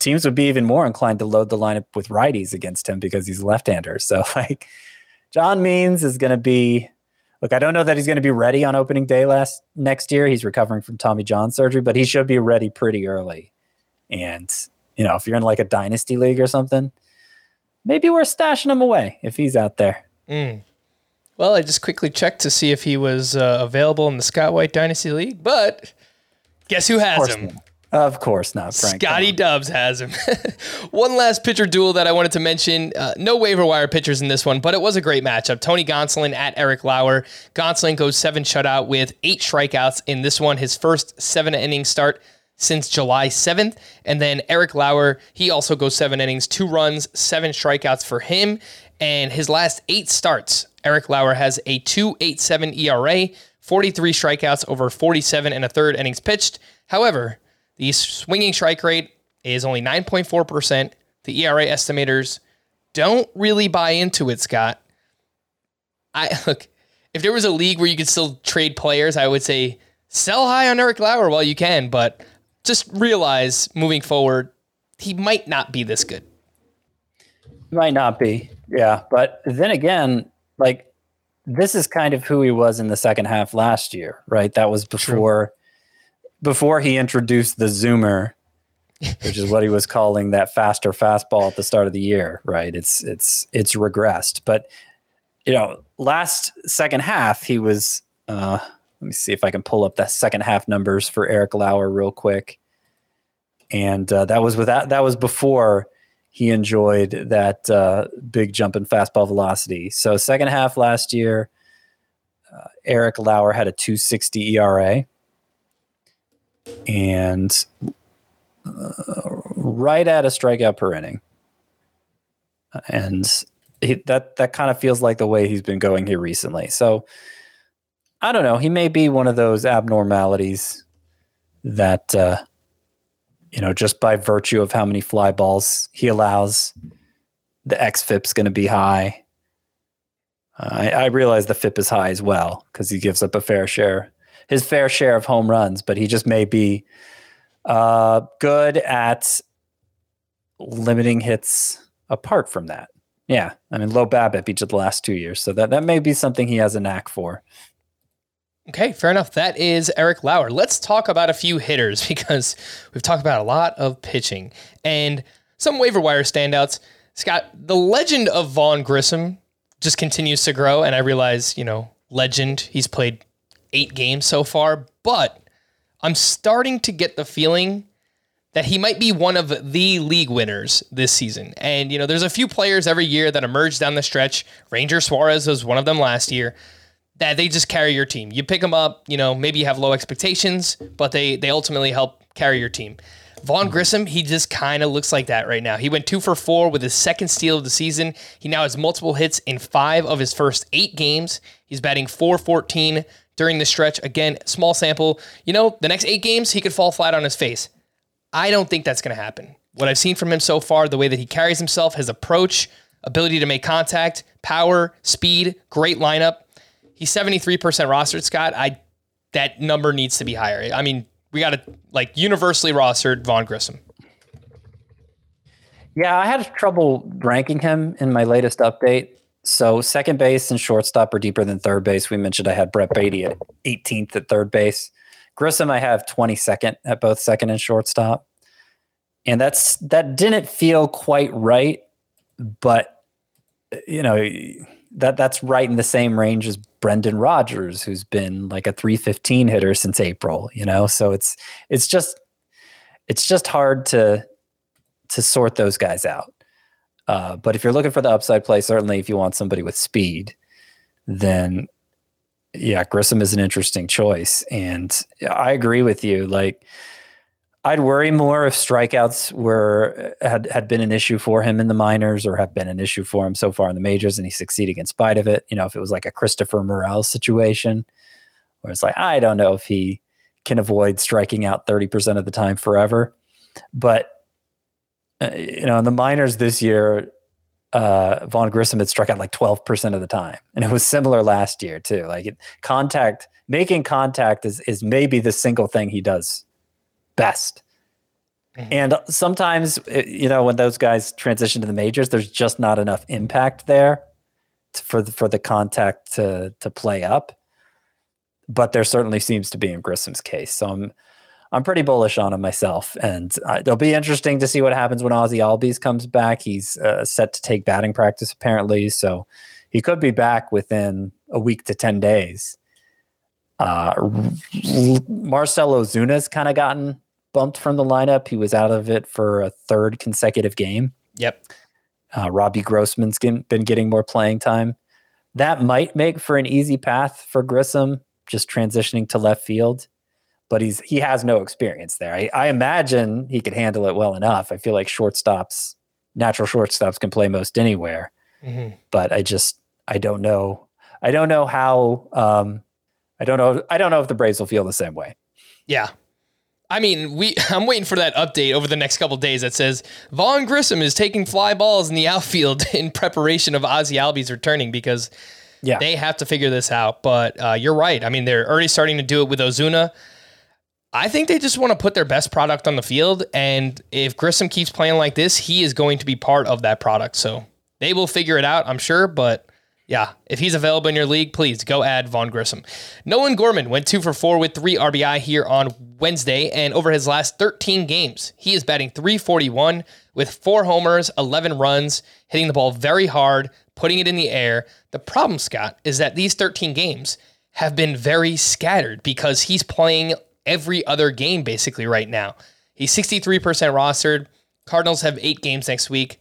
[0.00, 3.26] teams would be even more inclined to load the lineup with righties against him because
[3.26, 4.00] he's left-hander.
[4.00, 4.66] So, like,
[5.30, 6.88] John Means is going to be.
[7.40, 10.12] Look, I don't know that he's going to be ready on opening day last next
[10.12, 10.28] year.
[10.28, 13.50] He's recovering from Tommy John surgery, but he should be ready pretty early.
[14.10, 14.52] And
[14.96, 16.92] you know, if you're in like a dynasty league or something,
[17.84, 20.08] maybe we're stashing him away if he's out there.
[20.32, 20.62] Mm.
[21.36, 24.54] Well, I just quickly checked to see if he was uh, available in the Scott
[24.54, 25.92] White Dynasty League, but
[26.68, 27.46] guess who has him?
[27.46, 27.56] Not.
[27.92, 29.02] Of course not, Frank.
[29.02, 30.12] Scotty Dubs has him.
[30.92, 32.90] one last pitcher duel that I wanted to mention.
[32.96, 35.60] Uh, no waiver wire pitchers in this one, but it was a great matchup.
[35.60, 37.26] Tony Gonsolin at Eric Lauer.
[37.54, 42.22] Gonsolin goes seven shutout with eight strikeouts in this one, his first seven inning start
[42.56, 43.76] since July 7th.
[44.06, 48.58] And then Eric Lauer, he also goes seven innings, two runs, seven strikeouts for him.
[49.02, 55.52] And his last eight starts, Eric Lauer has a 2.87 ERA, 43 strikeouts over 47
[55.52, 56.60] and a third innings pitched.
[56.86, 57.40] However,
[57.78, 59.10] the swinging strike rate
[59.42, 60.92] is only 9.4%.
[61.24, 62.38] The ERA estimators
[62.92, 64.80] don't really buy into it, Scott.
[66.14, 66.68] I look,
[67.12, 70.46] if there was a league where you could still trade players, I would say sell
[70.46, 72.24] high on Eric Lauer while you can, but
[72.62, 74.52] just realize moving forward,
[74.98, 76.22] he might not be this good.
[77.72, 78.48] Might not be.
[78.68, 79.02] Yeah.
[79.10, 80.86] But then again, like
[81.46, 84.52] this is kind of who he was in the second half last year, right?
[84.54, 85.52] That was before
[86.40, 88.32] before he introduced the zoomer,
[89.22, 92.40] which is what he was calling that faster fastball at the start of the year,
[92.44, 92.74] right?
[92.74, 94.42] It's it's it's regressed.
[94.44, 94.70] But
[95.46, 98.58] you know, last second half he was uh
[99.02, 101.90] let me see if I can pull up the second half numbers for Eric Lauer
[101.90, 102.60] real quick.
[103.72, 105.88] And uh, that was without that was before
[106.32, 109.90] he enjoyed that uh, big jump in fastball velocity.
[109.90, 111.50] So second half last year,
[112.50, 115.04] uh, Eric Lauer had a 260 ERA,
[116.86, 117.66] and
[118.64, 121.20] uh, right at a strikeout per inning,
[122.88, 123.30] and
[123.82, 126.68] he, that that kind of feels like the way he's been going here recently.
[126.68, 127.04] So
[128.22, 128.56] I don't know.
[128.56, 130.82] He may be one of those abnormalities
[131.64, 132.38] that uh,
[133.52, 136.72] you know, just by virtue of how many fly balls he allows,
[137.64, 139.24] the xFIP's going to be high.
[140.58, 143.40] Uh, I, I, realize the FIP is high as well because he gives up a
[143.40, 144.12] fair share,
[144.48, 146.84] his fair share of home runs, but he just may be
[147.64, 149.40] uh, good at
[150.58, 152.90] limiting hits apart from that.
[153.28, 156.00] Yeah, I mean, low BABIP each of the last two years, so that that may
[156.00, 157.42] be something he has a knack for.
[158.68, 159.32] Okay, fair enough.
[159.32, 160.48] That is Eric Lauer.
[160.48, 162.56] Let's talk about a few hitters because
[162.94, 164.52] we've talked about a lot of pitching
[164.84, 165.24] and
[165.58, 166.78] some waiver wire standouts.
[167.14, 169.38] Scott, the legend of Vaughn Grissom
[169.80, 170.84] just continues to grow.
[170.84, 173.24] And I realize, you know, legend, he's played
[173.72, 175.44] eight games so far, but
[176.00, 177.88] I'm starting to get the feeling
[178.54, 181.54] that he might be one of the league winners this season.
[181.56, 184.44] And, you know, there's a few players every year that emerge down the stretch.
[184.70, 186.54] Ranger Suarez was one of them last year
[187.22, 188.32] that they just carry your team.
[188.32, 191.92] You pick them up, you know, maybe you have low expectations, but they they ultimately
[191.92, 192.96] help carry your team.
[193.44, 193.72] Vaughn mm-hmm.
[193.72, 195.76] Grissom, he just kind of looks like that right now.
[195.76, 198.14] He went two for four with his second steal of the season.
[198.40, 201.40] He now has multiple hits in five of his first eight games.
[201.64, 203.04] He's batting 414
[203.36, 204.00] during the stretch.
[204.02, 205.20] Again, small sample.
[205.44, 207.68] You know, the next eight games, he could fall flat on his face.
[208.32, 209.54] I don't think that's going to happen.
[209.74, 212.68] What I've seen from him so far, the way that he carries himself, his approach,
[213.04, 216.41] ability to make contact, power, speed, great lineup.
[217.02, 218.54] He's 73% rostered, Scott.
[218.54, 218.78] I
[219.32, 220.72] that number needs to be higher.
[220.72, 221.60] I mean, we got to
[221.90, 223.80] like universally rostered Vaughn Grissom.
[225.96, 229.08] Yeah, I had trouble ranking him in my latest update.
[229.44, 232.08] So second base and shortstop are deeper than third base.
[232.08, 234.92] We mentioned I had Brett Baty at 18th at third base.
[235.34, 238.28] Grissom I have 22nd at both second and shortstop.
[239.26, 241.80] And that's that didn't feel quite right,
[242.38, 243.02] but
[243.88, 244.24] you know,
[244.96, 249.48] that that's right in the same range as Brendan Rodgers, who's been like a 315
[249.48, 250.86] hitter since April, you know?
[250.86, 251.36] So it's
[251.70, 252.20] it's just
[253.08, 254.24] it's just hard to
[255.08, 256.32] to sort those guys out.
[257.08, 259.76] Uh, but if you're looking for the upside play, certainly if you want somebody with
[259.76, 260.34] speed,
[261.06, 261.66] then
[262.54, 264.42] yeah, Grissom is an interesting choice.
[264.50, 266.26] And I agree with you.
[266.26, 266.64] Like
[267.64, 271.74] I'd worry more if strikeouts were had had been an issue for him in the
[271.74, 274.36] minors or have been an issue for him so far in the majors, and he's
[274.36, 275.44] succeeding in spite of it.
[275.48, 277.86] You know, if it was like a Christopher Morel situation,
[278.60, 280.00] where it's like I don't know if he
[280.44, 283.16] can avoid striking out thirty percent of the time forever,
[283.72, 284.08] but
[285.20, 287.12] uh, you know, in the minors this year,
[287.72, 290.84] uh, Vaughn Grissom had struck out like twelve percent of the time, and it was
[290.84, 292.06] similar last year too.
[292.06, 296.44] Like it, contact, making contact is is maybe the single thing he does
[297.16, 297.62] best.
[298.56, 298.72] Mm-hmm.
[298.72, 302.78] And sometimes, eh, you know, when those guys transition to the majors, there's just not
[302.78, 304.02] enough impact there
[304.74, 307.38] for the, for the contact to to play up.
[308.48, 310.52] But there certainly seems to be in Grissom's case.
[310.52, 310.92] So I'm
[311.52, 315.02] I'm pretty bullish on him myself, and uh, it'll be interesting to see what happens
[315.02, 316.42] when Ozzie Albies comes back.
[316.42, 319.26] He's uh, set to take batting practice apparently, so
[319.70, 322.58] he could be back within a week to ten days.
[323.58, 323.94] Uh,
[325.08, 326.98] Marcell Ozuna's kind of gotten
[327.32, 328.28] bumped from the lineup.
[328.28, 330.92] He was out of it for a third consecutive game.
[331.16, 331.46] Yep.
[332.16, 334.76] Uh, Robbie Grossman's been getting more playing time.
[335.34, 339.88] That might make for an easy path for Grissom, just transitioning to left field.
[340.50, 342.14] But he's he has no experience there.
[342.14, 344.52] I, I imagine he could handle it well enough.
[344.52, 345.76] I feel like shortstops,
[346.14, 348.12] natural shortstops, can play most anywhere.
[348.44, 348.74] Mm-hmm.
[348.90, 350.68] But I just I don't know.
[351.00, 352.08] I don't know how.
[352.12, 352.62] Um,
[353.18, 353.62] I don't know.
[353.70, 355.16] I don't know if the Braves will feel the same way.
[355.66, 355.88] Yeah,
[356.72, 359.82] I mean, we I'm waiting for that update over the next couple days that says
[360.10, 364.72] Vaughn Grissom is taking fly balls in the outfield in preparation of Ozzie Albies returning
[364.72, 365.10] because
[365.62, 365.78] yeah.
[365.78, 367.02] they have to figure this out.
[367.02, 368.02] But uh, you're right.
[368.02, 369.90] I mean, they're already starting to do it with Ozuna.
[370.94, 373.24] I think they just want to put their best product on the field.
[373.32, 376.80] And if Grissom keeps playing like this, he is going to be part of that
[376.80, 377.16] product.
[377.16, 377.46] So
[377.80, 379.08] they will figure it out, I'm sure.
[379.08, 379.46] But
[379.86, 382.62] yeah, if he's available in your league, please go add Vaughn Grissom.
[383.04, 385.68] Nolan Gorman went two for four with three RBI here on
[386.02, 386.50] Wednesday.
[386.50, 389.84] And over his last 13 games, he is batting 341
[390.14, 394.66] with four homers, 11 runs, hitting the ball very hard, putting it in the air.
[394.90, 397.16] The problem, Scott, is that these 13 games
[397.52, 402.34] have been very scattered because he's playing every other game basically right now.
[402.74, 404.26] He's 63% rostered.
[404.66, 406.18] Cardinals have eight games next week.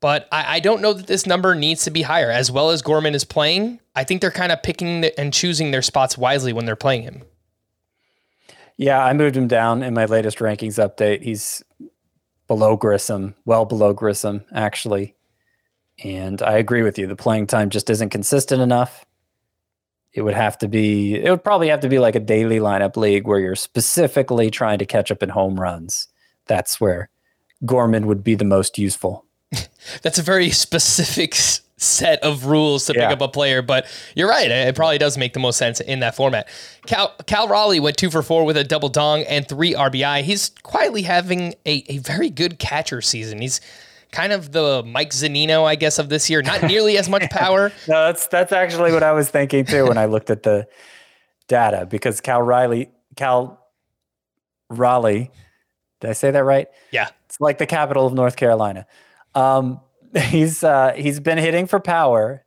[0.00, 2.30] But I, I, don't know that this number needs to be higher.
[2.30, 5.82] As well as Gorman is playing, I think they're kind of picking and choosing their
[5.82, 7.22] spots wisely when they're playing him.
[8.80, 11.22] Yeah, I moved him down in my latest rankings update.
[11.22, 11.62] He's
[12.48, 15.14] below Grissom, well below Grissom, actually.
[16.02, 17.06] And I agree with you.
[17.06, 19.04] The playing time just isn't consistent enough
[20.12, 22.96] it would have to be it would probably have to be like a daily lineup
[22.96, 26.08] league where you're specifically trying to catch up in home runs.
[26.46, 27.10] That's where
[27.64, 29.24] Gorman would be the most useful.
[30.02, 31.34] That's a very specific
[31.80, 34.50] set of rules to pick up a player, but you're right.
[34.50, 36.46] It probably does make the most sense in that format.
[36.86, 40.22] Cal, Cal Raleigh went two for four with a double dong and three RBI.
[40.22, 43.40] He's quietly having a, a very good catcher season.
[43.40, 43.62] He's
[44.12, 46.42] kind of the Mike Zunino, I guess, of this year.
[46.42, 47.72] Not nearly as much power.
[47.88, 50.68] no, that's that's actually what I was thinking too when I looked at the
[51.48, 53.58] data because Cal Riley, Cal
[54.68, 55.30] Raleigh,
[56.00, 56.68] did I say that right?
[56.90, 58.86] Yeah, it's like the capital of North Carolina.
[59.34, 59.80] Um,
[60.16, 62.44] he's uh, he's been hitting for power.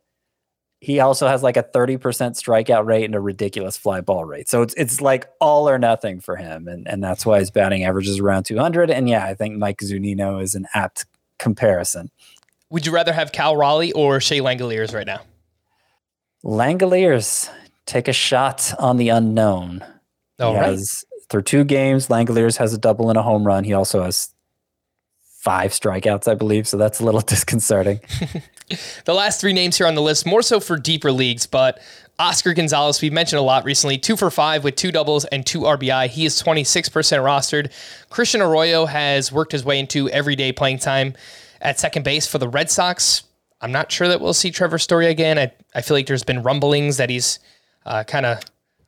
[0.80, 4.50] He also has like a 30% strikeout rate and a ridiculous fly ball rate.
[4.50, 6.68] So it's it's like all or nothing for him.
[6.68, 8.90] And and that's why his batting average is around 200.
[8.90, 11.06] And yeah, I think Mike Zunino is an apt
[11.38, 12.10] comparison.
[12.70, 15.20] Would you rather have Cal Raleigh or Shea Langeliers right now?
[16.44, 17.48] Langeliers
[17.86, 19.84] take a shot on the unknown.
[20.38, 20.66] Oh, he right.
[20.70, 23.64] Has, through two games, Langeliers has a double and a home run.
[23.64, 24.33] He also has
[25.44, 26.66] five strikeouts, I believe.
[26.66, 28.00] So that's a little disconcerting.
[29.04, 31.80] the last three names here on the list, more so for deeper leagues, but
[32.18, 35.60] Oscar Gonzalez, we've mentioned a lot recently, two for five with two doubles and two
[35.60, 36.08] RBI.
[36.08, 36.88] He is 26%
[37.22, 37.72] rostered.
[38.08, 41.14] Christian Arroyo has worked his way into everyday playing time
[41.60, 43.24] at second base for the Red Sox.
[43.60, 45.38] I'm not sure that we'll see Trevor Story again.
[45.38, 47.38] I, I feel like there's been rumblings that he's
[47.84, 48.40] uh, kind of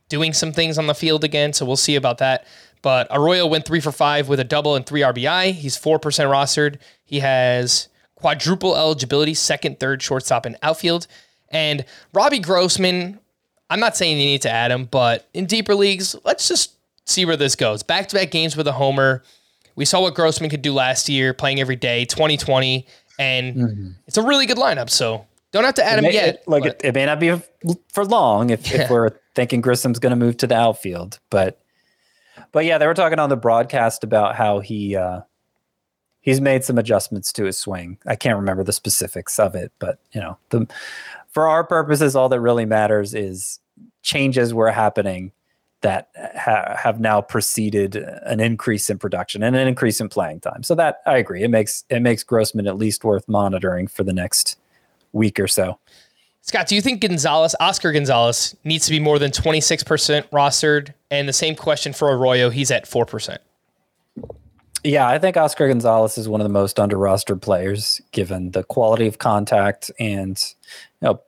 [0.08, 2.46] doing some things on the field again, so we'll see about that.
[2.82, 5.52] But Arroyo went three for five with a double and three RBI.
[5.52, 6.78] He's 4% rostered.
[7.04, 11.06] He has quadruple eligibility, second, third, shortstop, and outfield.
[11.48, 13.20] And Robbie Grossman,
[13.70, 16.72] I'm not saying you need to add him, but in deeper leagues, let's just
[17.06, 17.82] see where this goes.
[17.82, 19.22] Back to back games with a homer.
[19.76, 22.86] We saw what Grossman could do last year, playing every day, 2020,
[23.18, 23.90] and mm-hmm.
[24.06, 24.90] it's a really good lineup.
[24.90, 26.28] So don't have to add it him may, yet.
[26.36, 27.34] It, like it, it, may not be
[27.92, 28.82] for long if, yeah.
[28.82, 31.60] if we're thinking Grissom's going to move to the outfield, but
[32.52, 35.20] but yeah, they were talking on the broadcast about how he uh,
[36.20, 37.98] he's made some adjustments to his swing.
[38.06, 40.66] I can't remember the specifics of it, but you know the
[41.28, 43.60] for our purposes, all that really matters is
[44.02, 45.32] changes were happening
[45.82, 50.62] that ha- have now preceded an increase in production and an increase in playing time.
[50.62, 51.42] So that I agree.
[51.42, 54.58] It makes it makes Grossman at least worth monitoring for the next
[55.12, 55.78] week or so.
[56.46, 60.94] Scott, do you think Gonzalez, Oscar Gonzalez, needs to be more than 26% rostered?
[61.10, 63.38] And the same question for Arroyo, he's at 4%.
[64.84, 68.62] Yeah, I think Oscar Gonzalez is one of the most under rostered players given the
[68.62, 70.40] quality of contact and
[71.00, 71.20] you know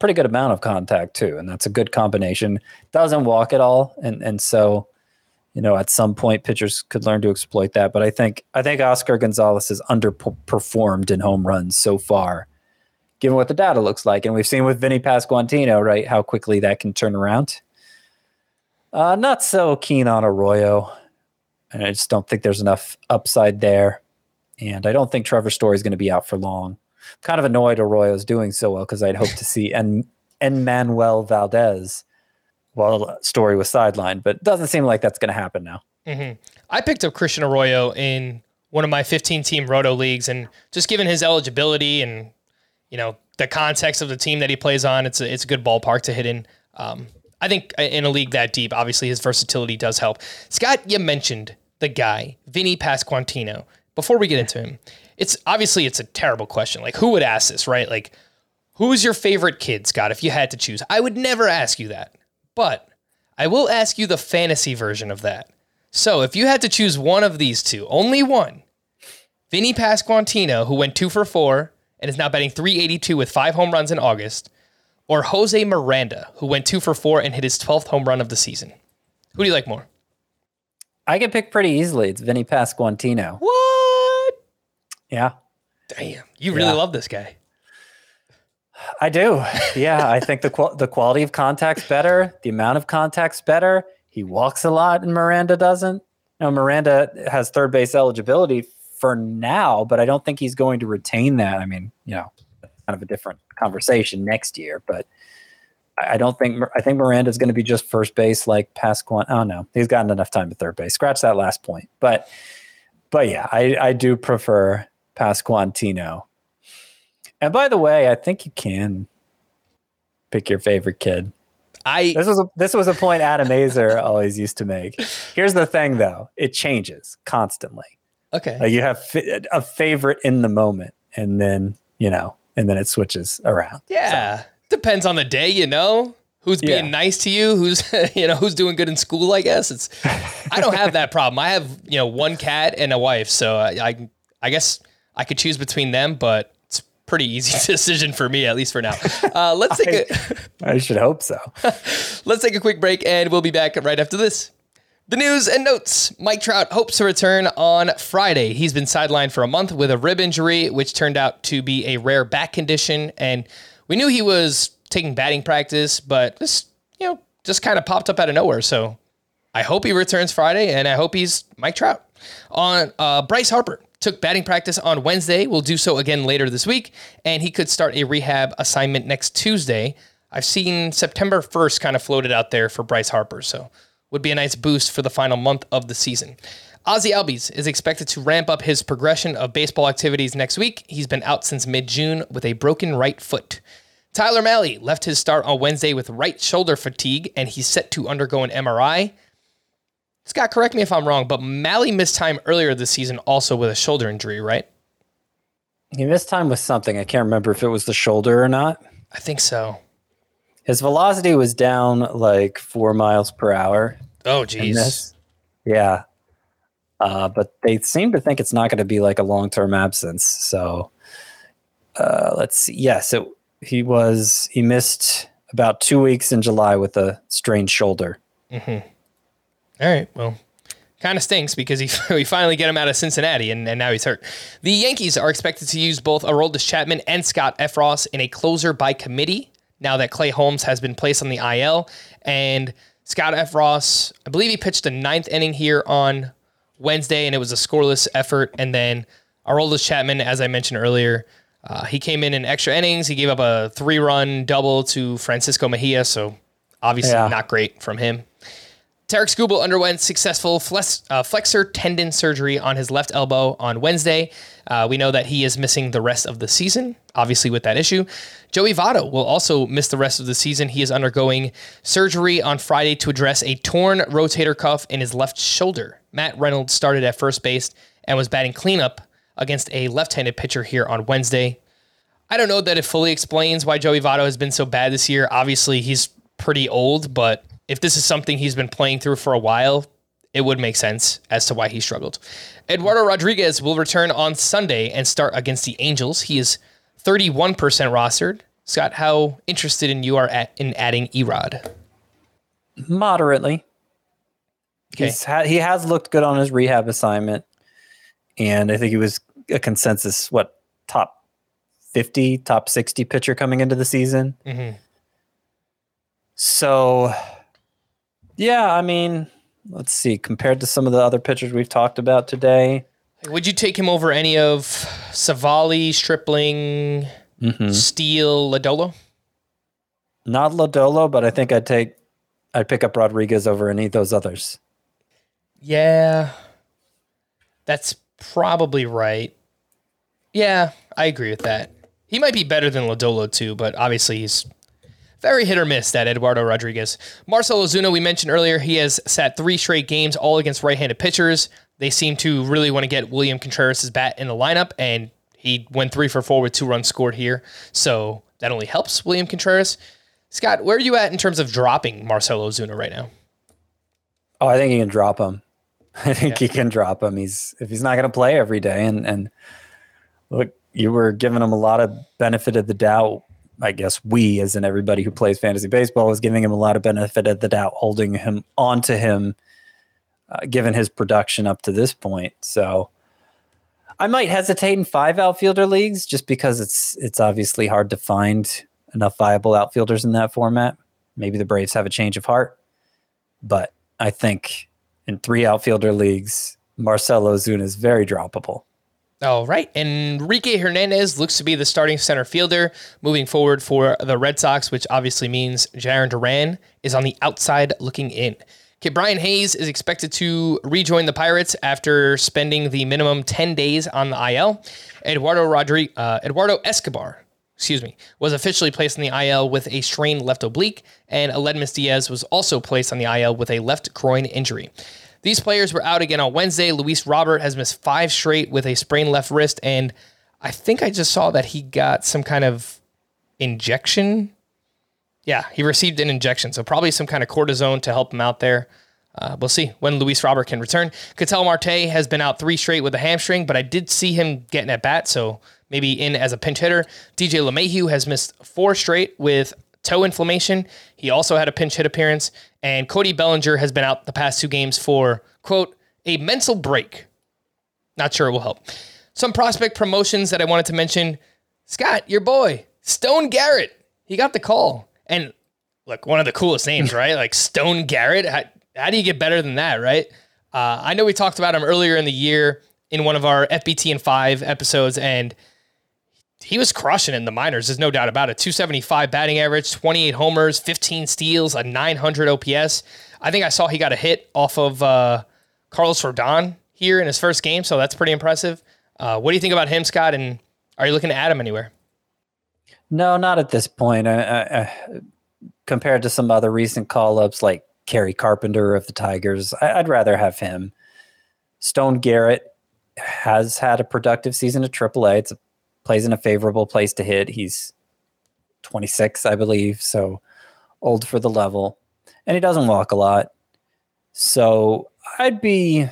[0.00, 2.58] pretty good amount of contact too, and that's a good combination.
[2.90, 4.88] Doesn't walk at all, and and so
[5.52, 7.92] you know at some point pitchers could learn to exploit that.
[7.92, 12.48] But I think I think Oscar Gonzalez has underperformed in home runs so far,
[13.24, 16.60] given what the data looks like, and we've seen with Vinny Pasquantino, right, how quickly
[16.60, 17.62] that can turn around.
[18.92, 20.92] Uh, not so keen on Arroyo,
[21.72, 24.02] and I just don't think there's enough upside there.
[24.60, 26.76] And I don't think Trevor Story is going to be out for long
[27.22, 30.06] kind of annoyed Arroyo's doing so well because I'd hoped to see and
[30.40, 32.04] Enmanuel Valdez
[32.72, 35.82] while Story was sidelined, but it doesn't seem like that's going to happen now.
[36.06, 36.38] Mm-hmm.
[36.70, 40.88] I picked up Christian Arroyo in one of my 15 team roto leagues, and just
[40.88, 42.30] given his eligibility and
[42.90, 45.46] you know the context of the team that he plays on, it's a, it's a
[45.46, 46.46] good ballpark to hit in.
[46.74, 47.06] Um,
[47.40, 50.18] I think in a league that deep, obviously his versatility does help.
[50.48, 53.64] Scott, you mentioned the guy, Vinny Pasquantino.
[53.94, 54.78] Before we get into him,
[55.16, 56.82] it's obviously it's a terrible question.
[56.82, 57.88] Like who would ask this, right?
[57.88, 58.12] Like
[58.74, 60.82] who's your favorite kid, Scott, if you had to choose?
[60.88, 62.14] I would never ask you that.
[62.54, 62.88] But
[63.36, 65.50] I will ask you the fantasy version of that.
[65.90, 68.62] So if you had to choose one of these two, only one,
[69.50, 71.72] Vinny Pasquantino, who went two for four
[72.04, 74.50] and is now batting 382 with five home runs in August,
[75.08, 78.28] or Jose Miranda, who went two for four and hit his 12th home run of
[78.28, 78.74] the season.
[79.34, 79.86] Who do you like more?
[81.06, 82.10] I can pick pretty easily.
[82.10, 83.38] It's Vinny Pasquantino.
[83.40, 84.34] What?
[85.10, 85.32] Yeah,
[85.88, 86.72] Damn, you really Yeah.
[86.74, 87.36] love this guy.
[89.00, 89.42] I do.
[89.74, 92.38] Yeah, I think the qual- the quality of contact's better.
[92.42, 93.84] The amount of contact's better.
[94.10, 96.02] He walks a lot, and Miranda doesn't.
[96.40, 98.66] Now Miranda has third base eligibility
[98.98, 101.58] for now, but I don't think he's going to retain that.
[101.58, 102.32] I mean, you know,
[102.62, 105.06] kind of a different conversation next year, but
[105.98, 109.28] I don't think I think Miranda's going to be just first base like Pasquant.
[109.30, 110.94] Oh no, he's gotten enough time at third base.
[110.94, 112.28] Scratch that last point, but
[113.10, 114.86] but yeah, I I do prefer
[115.16, 116.24] Pasquantino.
[117.40, 119.06] And by the way, I think you can
[120.30, 121.32] pick your favorite kid.
[121.84, 125.00] I This was a, this was a point Adam Aizer always used to make.
[125.34, 127.98] Here's the thing, though: it changes constantly.
[128.34, 128.58] Okay.
[128.60, 132.76] Like you have fi- a favorite in the moment, and then you know, and then
[132.76, 133.82] it switches around.
[133.88, 134.44] Yeah.
[134.70, 136.14] Depends on the day, you know.
[136.40, 136.90] Who's being Yeah.
[136.90, 137.56] nice to you?
[137.56, 137.82] Who's
[138.14, 139.32] you know who's doing good in school?
[139.32, 139.88] I guess it's.
[140.52, 141.38] I don't have that problem.
[141.38, 144.08] I have you know one cat and a wife, so I I,
[144.42, 144.78] I guess
[145.16, 148.82] I could choose between them, but it's pretty easy decision for me at least for
[148.82, 148.94] now.
[149.34, 151.38] Uh, let's take a I should hope so.
[152.26, 154.50] let's take a quick break, and we'll be back right after this.
[155.06, 156.18] The news and notes.
[156.18, 158.54] Mike Trout hopes to return on Friday.
[158.54, 161.86] He's been sidelined for a month with a rib injury, which turned out to be
[161.88, 163.12] a rare back condition.
[163.18, 163.46] And
[163.86, 166.64] we knew he was taking batting practice, but this,
[166.98, 168.62] you know, just kind of popped up out of nowhere.
[168.62, 168.96] So
[169.54, 172.02] I hope he returns Friday, and I hope he's Mike Trout.
[172.50, 175.46] On uh, Bryce Harper took batting practice on Wednesday.
[175.46, 176.92] Will do so again later this week,
[177.26, 179.96] and he could start a rehab assignment next Tuesday.
[180.32, 183.70] I've seen September 1st kind of floated out there for Bryce Harper, so
[184.14, 186.36] would be a nice boost for the final month of the season.
[186.86, 190.84] Ozzie Albies is expected to ramp up his progression of baseball activities next week.
[190.86, 193.60] He's been out since mid June with a broken right foot.
[194.12, 198.06] Tyler Mahle left his start on Wednesday with right shoulder fatigue, and he's set to
[198.06, 199.12] undergo an MRI.
[200.26, 203.68] Scott, correct me if I'm wrong, but Mahle missed time earlier this season also with
[203.68, 204.64] a shoulder injury, right?
[205.90, 206.96] He missed time with something.
[206.98, 208.80] I can't remember if it was the shoulder or not.
[209.10, 209.78] I think so.
[210.64, 213.98] His velocity was down like four miles per hour.
[214.24, 215.14] Oh, in geez.
[215.64, 216.04] Yeah.
[217.00, 219.74] Uh, but they seem to think it's not going to be like a long term
[219.74, 220.24] absence.
[220.24, 220.90] So
[221.96, 222.74] uh, let's see.
[222.74, 223.26] Yes, it,
[223.60, 228.18] he was, he missed about two weeks in July with a strained shoulder.
[228.50, 228.88] Mm-hmm.
[229.80, 230.08] All right.
[230.14, 230.38] Well,
[231.00, 233.92] kind of stinks because he we finally get him out of Cincinnati and, and now
[233.92, 234.22] he's hurt.
[234.62, 238.72] The Yankees are expected to use both Aroldis Chapman and Scott Effross in a closer
[238.72, 239.50] by committee
[239.80, 241.88] now that Clay Holmes has been placed on the IL.
[242.22, 242.72] And
[243.04, 246.32] Scott Effross, I believe he pitched the ninth inning here on
[246.78, 248.54] Wednesday and it was a scoreless effort.
[248.58, 249.06] And then
[249.46, 251.26] Aroldis Chapman, as I mentioned earlier,
[251.64, 253.06] uh, he came in in extra innings.
[253.06, 256.04] He gave up a three run double to Francisco Mejia.
[256.04, 256.36] So
[256.82, 257.28] obviously Yeah.
[257.28, 258.24] not great from him.
[259.06, 264.30] Tarek Skubal underwent successful flex, uh, flexor tendon surgery on his left elbow on Wednesday.
[264.66, 267.76] Uh, we know that he is missing the rest of the season, obviously, with that
[267.76, 268.06] issue.
[268.50, 270.70] Joey Votto will also miss the rest of the season.
[270.70, 271.52] He is undergoing
[271.82, 276.00] surgery on Friday to address a torn rotator cuff in his left shoulder.
[276.12, 277.70] Matt Reynolds started at first base
[278.04, 279.02] and was batting cleanup
[279.36, 281.60] against a left handed pitcher here on Wednesday.
[282.30, 285.10] I don't know that it fully explains why Joey Votto has been so bad this
[285.10, 285.28] year.
[285.30, 289.38] Obviously, he's pretty old, but if this is something he's been playing through for a
[289.38, 289.86] while,
[290.32, 292.18] it would make sense as to why he struggled.
[292.68, 296.22] Eduardo Rodriguez will return on Sunday and start against the Angels.
[296.22, 296.58] He is
[297.04, 298.40] 31% rostered.
[298.64, 301.70] Scott, how interested in you are at, in adding Erod?
[302.88, 303.64] Moderately.
[304.94, 305.06] Okay.
[305.06, 307.44] He's ha- he has looked good on his rehab assignment.
[308.38, 310.54] And I think he was a consensus, what,
[310.88, 311.24] top
[311.92, 314.34] 50, top 60 pitcher coming into the season.
[314.44, 314.76] Mhm.
[316.34, 317.12] So,
[318.36, 319.26] yeah, I mean,
[319.70, 320.18] let's see.
[320.18, 322.84] Compared to some of the other pitchers we've talked about today,
[323.28, 324.64] Would you take him over any of
[325.12, 327.06] Civale, Stripling,
[327.40, 327.70] mm-hmm.
[327.70, 328.94] Steele, Lodolo?
[330.26, 331.96] not Lodolo, but I think I'd take,
[332.54, 334.58] I'd pick up Rodriguez over any of those others.
[335.60, 336.30] Yeah,
[337.66, 339.34] that's probably right.
[340.32, 341.72] Yeah, I agree with that.
[342.06, 344.46] He might be better than Lodolo too, but obviously he's
[345.24, 345.90] very hit or miss.
[345.92, 350.36] That Eduardo Rodriguez, Marcelo Ozuna, we mentioned earlier, he has sat three straight games, all
[350.36, 351.48] against right-handed pitchers.
[351.78, 355.66] They seem to really want to get William Contreras' bat in the lineup, and he
[355.70, 359.78] went three for four with two runs scored here, so that only helps William Contreras.
[360.28, 363.08] Scott, where are you at in terms of dropping Marcelo Ozuna right now?
[364.42, 365.40] Oh, I think he can drop him.
[366.04, 367.16] I think he can drop him.
[367.16, 369.30] He's if he's not going to play every day, and and
[370.28, 373.22] look, you were giving him a lot of benefit of the doubt.
[373.60, 376.76] I guess we, as in everybody who plays fantasy baseball, is giving him a lot
[376.76, 379.36] of benefit of the doubt, holding him onto him
[380.28, 382.32] uh, given his production up to this point.
[382.40, 382.90] So
[383.98, 388.64] I might hesitate in five outfielder leagues just because it's it's obviously hard to find
[388.94, 390.76] enough viable outfielders in that format.
[391.16, 392.58] Maybe the Braves have a change of heart,
[393.42, 394.68] but I think
[395.06, 398.62] in three outfielder leagues, Marcelo Ozuna is very droppable.
[399.22, 399.70] All right.
[399.74, 404.70] Enrique Hernandez looks to be the starting center fielder moving forward for the Red Sox,
[404.70, 408.36] which obviously means Jarren Duran is on the outside looking in.
[408.80, 414.10] Ke'Bryan Hayes is expected to rejoin the Pirates after spending the minimum 10 days on
[414.10, 414.62] the IL.
[415.06, 417.24] Eduardo Rodriguez, uh, Eduardo Escobar,
[417.56, 421.72] excuse me, was officially placed on the IL with a strained left oblique, and Aledmys
[421.72, 424.70] Diaz was also placed on the IL with a left groin injury.
[425.24, 426.70] These players were out again on Wednesday.
[426.70, 429.92] Luis Robert has missed five straight with a sprained left wrist, and
[430.42, 432.78] I think I just saw that he got some kind of
[433.38, 434.34] injection.
[435.24, 438.40] Yeah, he received an injection, so probably some kind of cortisone to help him out
[438.40, 438.68] there.
[439.16, 440.92] Uh, we'll see when Luis Robert can return.
[441.16, 444.44] Ketel Marte has been out three straight with a hamstring, but I did see him
[444.50, 446.84] getting at bat, so maybe in as a pinch hitter.
[447.16, 449.54] DJ LeMahieu has missed four straight with
[449.84, 450.66] toe inflammation.
[450.96, 452.32] He also had a pinch hit appearance.
[452.62, 455.76] And Cody Bellinger has been out the past two games for, quote,
[456.06, 457.06] a mental break.
[457.96, 458.66] Not sure it will help.
[459.14, 461.18] Some prospect promotions that I wanted to mention.
[461.66, 464.88] Scott, your boy, Stone Garrett, he got the call.
[465.06, 465.32] And
[465.86, 467.14] look, one of the coolest names, right?
[467.14, 468.26] Like Stone Garrett.
[468.26, 468.42] How,
[468.74, 470.06] how do you get better than that, right?
[470.52, 473.46] Uh, I know we talked about him earlier in the year in one of our
[473.48, 475.34] FBT and five episodes, and
[476.44, 477.68] he was crushing in the minors.
[477.68, 478.38] There's no doubt about it.
[478.38, 482.82] 275 batting average, 28 homers, 15 steals, a 900 OPS.
[483.20, 485.24] I think I saw he got a hit off of uh,
[485.70, 488.62] Carlos Rodon here in his first game, so that's pretty impressive.
[489.00, 490.14] Uh, what do you think about him, Scott?
[490.14, 490.38] And
[490.76, 491.72] are you looking to add him anywhere?
[492.90, 494.06] No, not at this point.
[494.06, 494.72] I, I, I,
[495.66, 500.16] compared to some other recent call ups like Kerry Carpenter of the Tigers, I'd rather
[500.16, 500.72] have him.
[501.60, 502.42] Stone Garrett
[502.98, 505.18] has had a productive season at AAA.
[505.18, 505.38] It's a
[505.84, 507.28] plays in a favorable place to hit.
[507.28, 507.72] He's
[508.62, 510.20] 26, I believe, so
[510.82, 511.78] old for the level.
[512.26, 513.28] And he doesn't walk a lot.
[514.12, 515.86] So I'd be,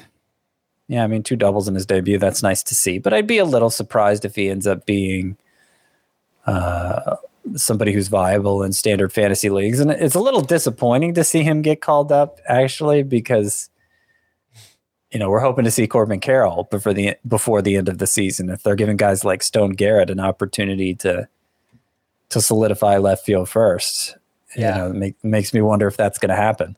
[0.88, 2.18] yeah, I mean, two doubles in his debut.
[2.18, 2.99] That's nice to see.
[2.99, 5.36] But I'd be a little surprised if he ends up being
[6.47, 7.16] uh,
[7.55, 9.80] somebody who's viable in standard fantasy leagues.
[9.80, 13.68] And it's a little disappointing to see him get called up, actually, because
[15.12, 18.06] you know, we're hoping to see Corbin Carroll before the before the end of the
[18.06, 18.48] season.
[18.48, 21.28] If they're giving guys like Stone Garrett an opportunity to
[22.30, 24.16] to solidify left field first,
[24.56, 26.76] yeah, you know, make, makes me wonder if that's going to happen.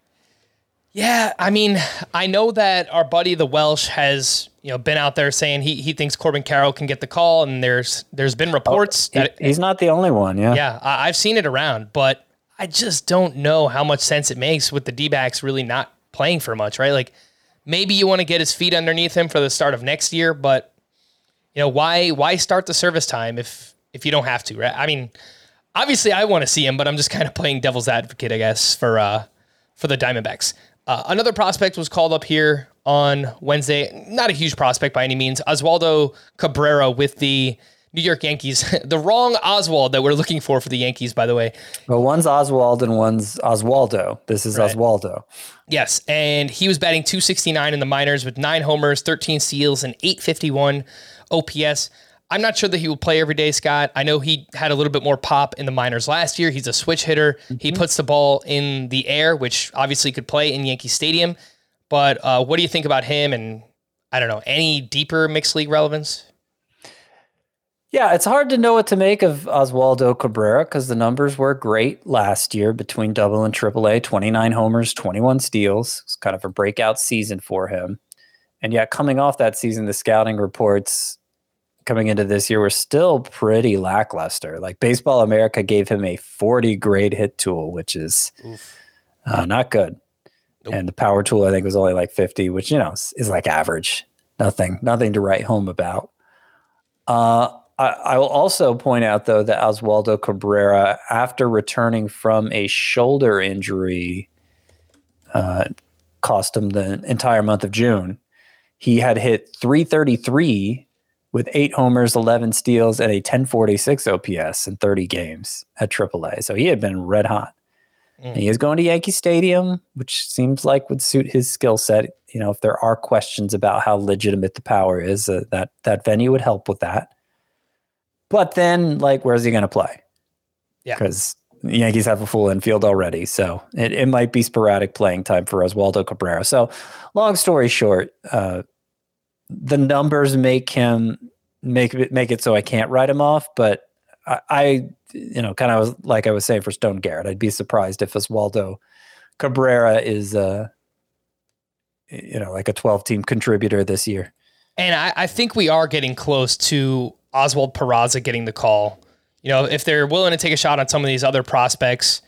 [0.91, 1.79] Yeah, I mean,
[2.13, 5.77] I know that our buddy the Welsh has you know been out there saying he
[5.77, 9.21] he thinks Corbin Carroll can get the call, and there's there's been oh, reports oh,
[9.21, 10.39] that he's not the only one.
[10.39, 12.27] Yeah, yeah, I, I've seen it around, but
[12.59, 15.93] I just don't know how much sense it makes with the D backs really not
[16.11, 16.93] playing for much, right?
[16.93, 17.13] Like
[17.67, 20.35] Maybe you want to get his feet underneath him for the start of next year,
[20.35, 20.75] but
[21.55, 24.75] you know why why start the service time if if you don't have to, right?
[24.75, 25.11] I mean,
[25.75, 28.39] obviously I want to see him, but I'm just kind of playing devil's advocate, I
[28.39, 29.25] guess, for uh
[29.77, 30.55] for the Diamondbacks.
[30.87, 34.07] Uh, another prospect was called up here on Wednesday.
[34.09, 35.41] Not a huge prospect by any means.
[35.49, 37.57] Oswaldo Cabrera with the
[37.95, 38.65] New York Yankees.
[38.85, 41.53] the wrong Oswald that we're looking for for the Yankees, by the way.
[41.89, 44.19] Well, one's Oswald and one's Oswaldo.
[44.27, 44.71] This is right.
[44.71, 45.23] Oswaldo.
[45.69, 49.95] Yes, and he was batting 269 in the minors with nine homers, 13 steals, and
[50.03, 50.85] 851
[51.31, 51.91] OPS.
[52.31, 53.93] I'm not sure that he will play every day, Scott.
[53.95, 56.51] I know he had a little bit more pop in the minors last year.
[56.51, 57.35] He's a switch hitter.
[57.45, 57.57] Mm-hmm.
[57.61, 61.37] He puts the ball in the air, which obviously could play in Yankee Stadium.
[61.89, 63.33] But uh, what do you think about him?
[63.33, 63.63] And
[64.11, 66.25] I don't know, any deeper mixed league relevance?
[67.95, 71.55] Yeah, it's hard to know what to make of Oswaldo Cabrera because the numbers were
[71.55, 76.03] great last year between double and triple A 29 homers, 21 steals.
[76.03, 78.01] It's kind of a breakout season for him.
[78.61, 81.19] And yet, coming off that season, the scouting reports
[81.85, 84.59] coming into this year were still pretty lackluster.
[84.59, 88.33] Like Baseball America gave him a 40 grade hit tool, which is
[89.25, 89.95] uh, not good.
[90.65, 90.75] Nope.
[90.75, 93.29] And the power tool, I think, was only like 50, which, you know, is, is
[93.29, 94.05] like average.
[94.41, 96.11] Nothing, nothing to write home about.
[97.07, 102.67] Uh, I, I, will also point out, though, that Oswaldo Cabrera, after returning from a
[102.69, 104.29] shoulder injury,
[105.33, 105.65] uh,
[106.21, 108.19] cost him the entire month of June.
[108.79, 110.87] He had hit 333
[111.33, 116.45] with eight homers, 11 steals, and a 1046 OPS in 30 games at AAA.
[116.45, 117.55] So he had been red hot.
[118.23, 118.37] Mm.
[118.37, 122.11] he is going to Yankee Stadium, which seems like would suit his skill set.
[122.33, 126.05] You know, if there are questions about how legitimate the power is, uh, that that
[126.05, 127.09] venue would help with that.
[128.31, 130.03] But then, like, where's he going to play?
[130.85, 130.97] Yeah.
[130.97, 135.25] Because the Yankees have a full infield already, so it, it might be sporadic playing
[135.25, 136.45] time for Oswaldo Cabrera.
[136.45, 136.71] So,
[137.15, 138.63] long story short, uh,
[139.49, 141.19] the numbers make him
[141.63, 143.47] make it make it so I can't write him off.
[143.57, 143.83] But
[144.27, 147.39] I, I you know, kind of was like I was saying for Stone Garrett, I'd
[147.39, 148.77] be surprised if Oswaldo
[149.39, 150.69] Cabrera is, uh,
[152.11, 154.33] you know, like a 12 team contributor this year.
[154.77, 159.01] And I, I think we are getting close to Oswald Peraza getting the call.
[159.43, 162.23] You know, if they're willing to take a shot on some of these other prospects,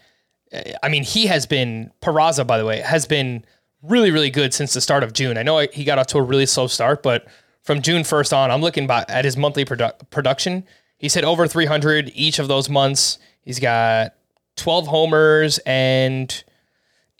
[0.52, 3.44] eh, I mean, he has been Peraza, by the way, has been
[3.82, 5.38] really, really good since the start of June.
[5.38, 7.26] I know he got off to a really slow start, but
[7.62, 10.64] from June 1st on, I'm looking at his monthly produ- production.
[10.98, 13.18] He's hit over 300 each of those months.
[13.42, 14.14] He's got
[14.57, 16.44] 12 homers and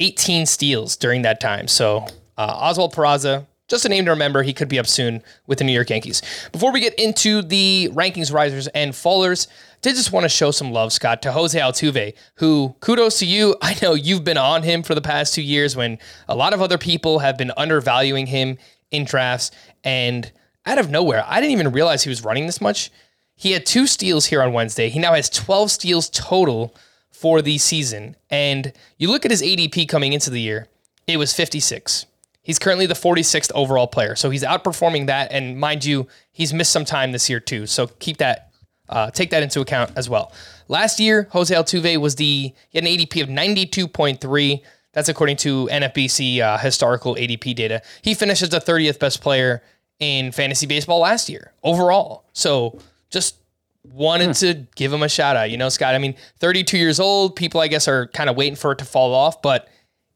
[0.01, 1.69] 18 steals during that time.
[1.69, 2.07] So
[2.37, 4.43] uh, Oswald Peraza, just a name to remember.
[4.43, 6.23] He could be up soon with the New York Yankees.
[6.53, 9.49] Before we get into the rankings risers and fallers,
[9.83, 13.57] did just want to show some love, Scott, to Jose Altuve, who kudos to you.
[13.63, 15.99] I know you've been on him for the past two years when
[16.29, 18.59] a lot of other people have been undervaluing him
[18.91, 19.51] in drafts.
[19.83, 20.31] And
[20.65, 22.91] out of nowhere, I didn't even realize he was running this much.
[23.35, 24.89] He had two steals here on Wednesday.
[24.89, 26.75] He now has 12 steals total
[27.11, 28.17] for the season.
[28.31, 30.69] And you look at his ADP coming into the year,
[31.07, 32.07] it was 56.
[32.47, 34.15] He's currently the 46th overall player.
[34.15, 35.33] So he's outperforming that.
[35.33, 37.67] And mind you, he's missed some time this year too.
[37.67, 38.53] So keep that,
[38.89, 40.31] uh, take that into account as well.
[40.69, 44.63] Last year, Jose Altuve was the, he had an ADP of 92.3.
[44.93, 47.83] That's according to NFBC uh, historical ADP data.
[48.03, 49.65] He finishes the 30th best player
[49.99, 52.27] in fantasy baseball last year overall.
[52.33, 52.79] So
[53.11, 53.35] just
[53.83, 55.51] wanted to give him a shout out.
[55.51, 58.55] You know, Scott, I mean, 32 years old, people, I guess, are kind of waiting
[58.55, 59.69] for it to fall off, but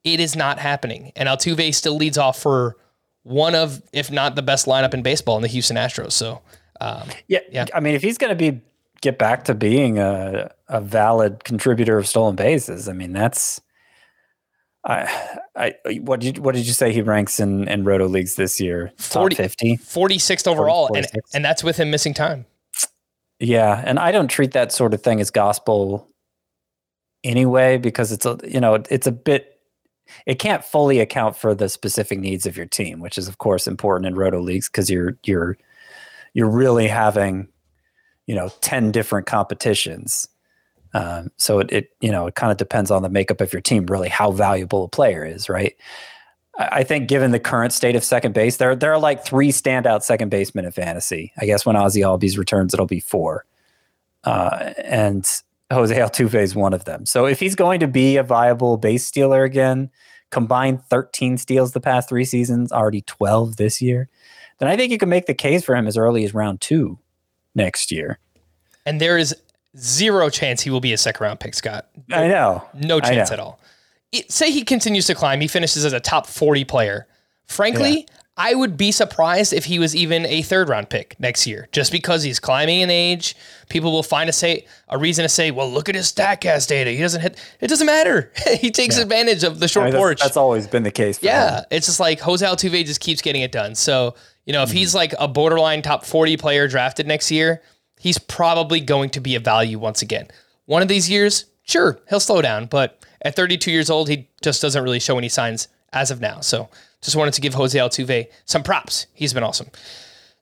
[0.05, 1.13] it is not happening.
[1.17, 2.77] And Altuve still leads off for
[3.23, 6.13] one of, if not the best lineup in baseball in the Houston Astros.
[6.13, 6.41] So,
[6.81, 7.67] um, yeah, yeah.
[7.75, 8.61] I mean, if he's going to be,
[9.03, 13.61] get back to being a, a valid contributor of stolen bases, I mean, that's,
[14.85, 18.37] I, I, what did you, what did you say he ranks in, in roto leagues
[18.37, 18.93] this year?
[18.97, 20.89] 40, Top 50, 46th overall.
[20.89, 22.47] 40, and, and that's with him missing time.
[23.39, 26.11] Yeah, and I don't treat that sort of thing as gospel
[27.25, 29.50] anyway because it's a you know it's a bit
[30.27, 33.67] it can't fully account for the specific needs of your team, which is of course
[33.67, 35.57] important in roto leagues because you're you're
[36.35, 37.49] you're really having
[38.27, 40.29] you know 10 different competitions.
[40.93, 43.63] Um, so it, it you know it kind of depends on the makeup of your
[43.63, 45.75] team, really how valuable a player is, right?
[46.59, 50.03] I think given the current state of second base, there there are like three standout
[50.03, 51.33] second basemen in fantasy.
[51.41, 53.47] I guess when Ozzie Albies returns, it'll be four,
[54.25, 55.27] uh, and
[55.73, 57.07] Jose Altuve is one of them.
[57.07, 59.91] So if he's going to be a viable base stealer again,
[60.31, 64.09] combined 13 steals the past three seasons, already 12 this year,
[64.59, 66.99] then I think you can make the case for him as early as round two
[67.55, 68.19] next year.
[68.85, 69.35] And there is
[69.77, 71.89] zero chance he will be a second round pick, Scott.
[72.11, 72.65] I know.
[72.75, 73.61] No chance at all
[74.13, 77.07] it, say he continues to climb, he finishes as a top 40 player.
[77.47, 78.17] Frankly, yeah.
[78.37, 81.93] I would be surprised if he was even a third round pick next year, just
[81.93, 83.37] because he's climbing in age.
[83.69, 86.91] People will find a say a reason to say, "Well, look at his Statcast data.
[86.91, 88.33] He doesn't hit." It doesn't matter.
[88.61, 89.03] he takes yeah.
[89.03, 90.21] advantage of the short I mean, porch.
[90.21, 91.23] That's, always been the case.
[91.23, 91.65] yeah, him.
[91.71, 93.75] it's just like Jose Altuve just keeps getting it done.
[93.75, 94.15] So
[94.47, 94.79] you know, if mm-hmm.
[94.79, 97.63] he's like a borderline top forty player drafted next year,
[97.99, 100.29] he's probably going to be a value once again.
[100.65, 104.63] One of these years, sure, he'll slow down, but at 32 years old, he just
[104.63, 106.41] doesn't really show any signs as of now.
[106.41, 106.69] So
[107.03, 109.07] just wanted to give Jose Altuve some props.
[109.15, 109.69] He's been awesome.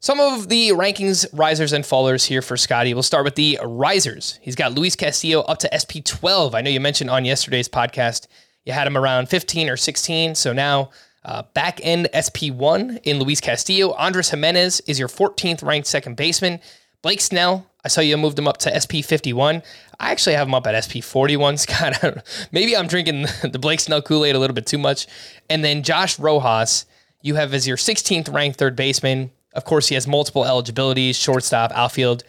[0.00, 2.94] Some of the rankings, risers, and fallers here for Scotty.
[2.94, 4.38] We'll start with the risers.
[4.42, 6.54] He's got Luis Castillo up to SP 12.
[6.54, 8.28] I know you mentioned on yesterday's podcast
[8.68, 10.34] you had him around 15 or 16.
[10.34, 10.90] So now
[11.24, 13.92] uh, back end SP 1 in Luis Castillo.
[13.94, 16.60] Andres Gimenez is your 14th ranked second baseman.
[17.00, 19.62] Blake Snell, I saw you moved him up to SP 51.
[20.00, 22.24] I actually have him up at SP 41, Scott.
[22.50, 25.06] Maybe I'm drinking the Blake Snell Kool Aid a little bit too much.
[25.48, 26.86] And then Josh Rojas,
[27.22, 29.30] you have as your 16th ranked third baseman.
[29.54, 32.24] Of course, he has multiple eligibilities shortstop, outfield.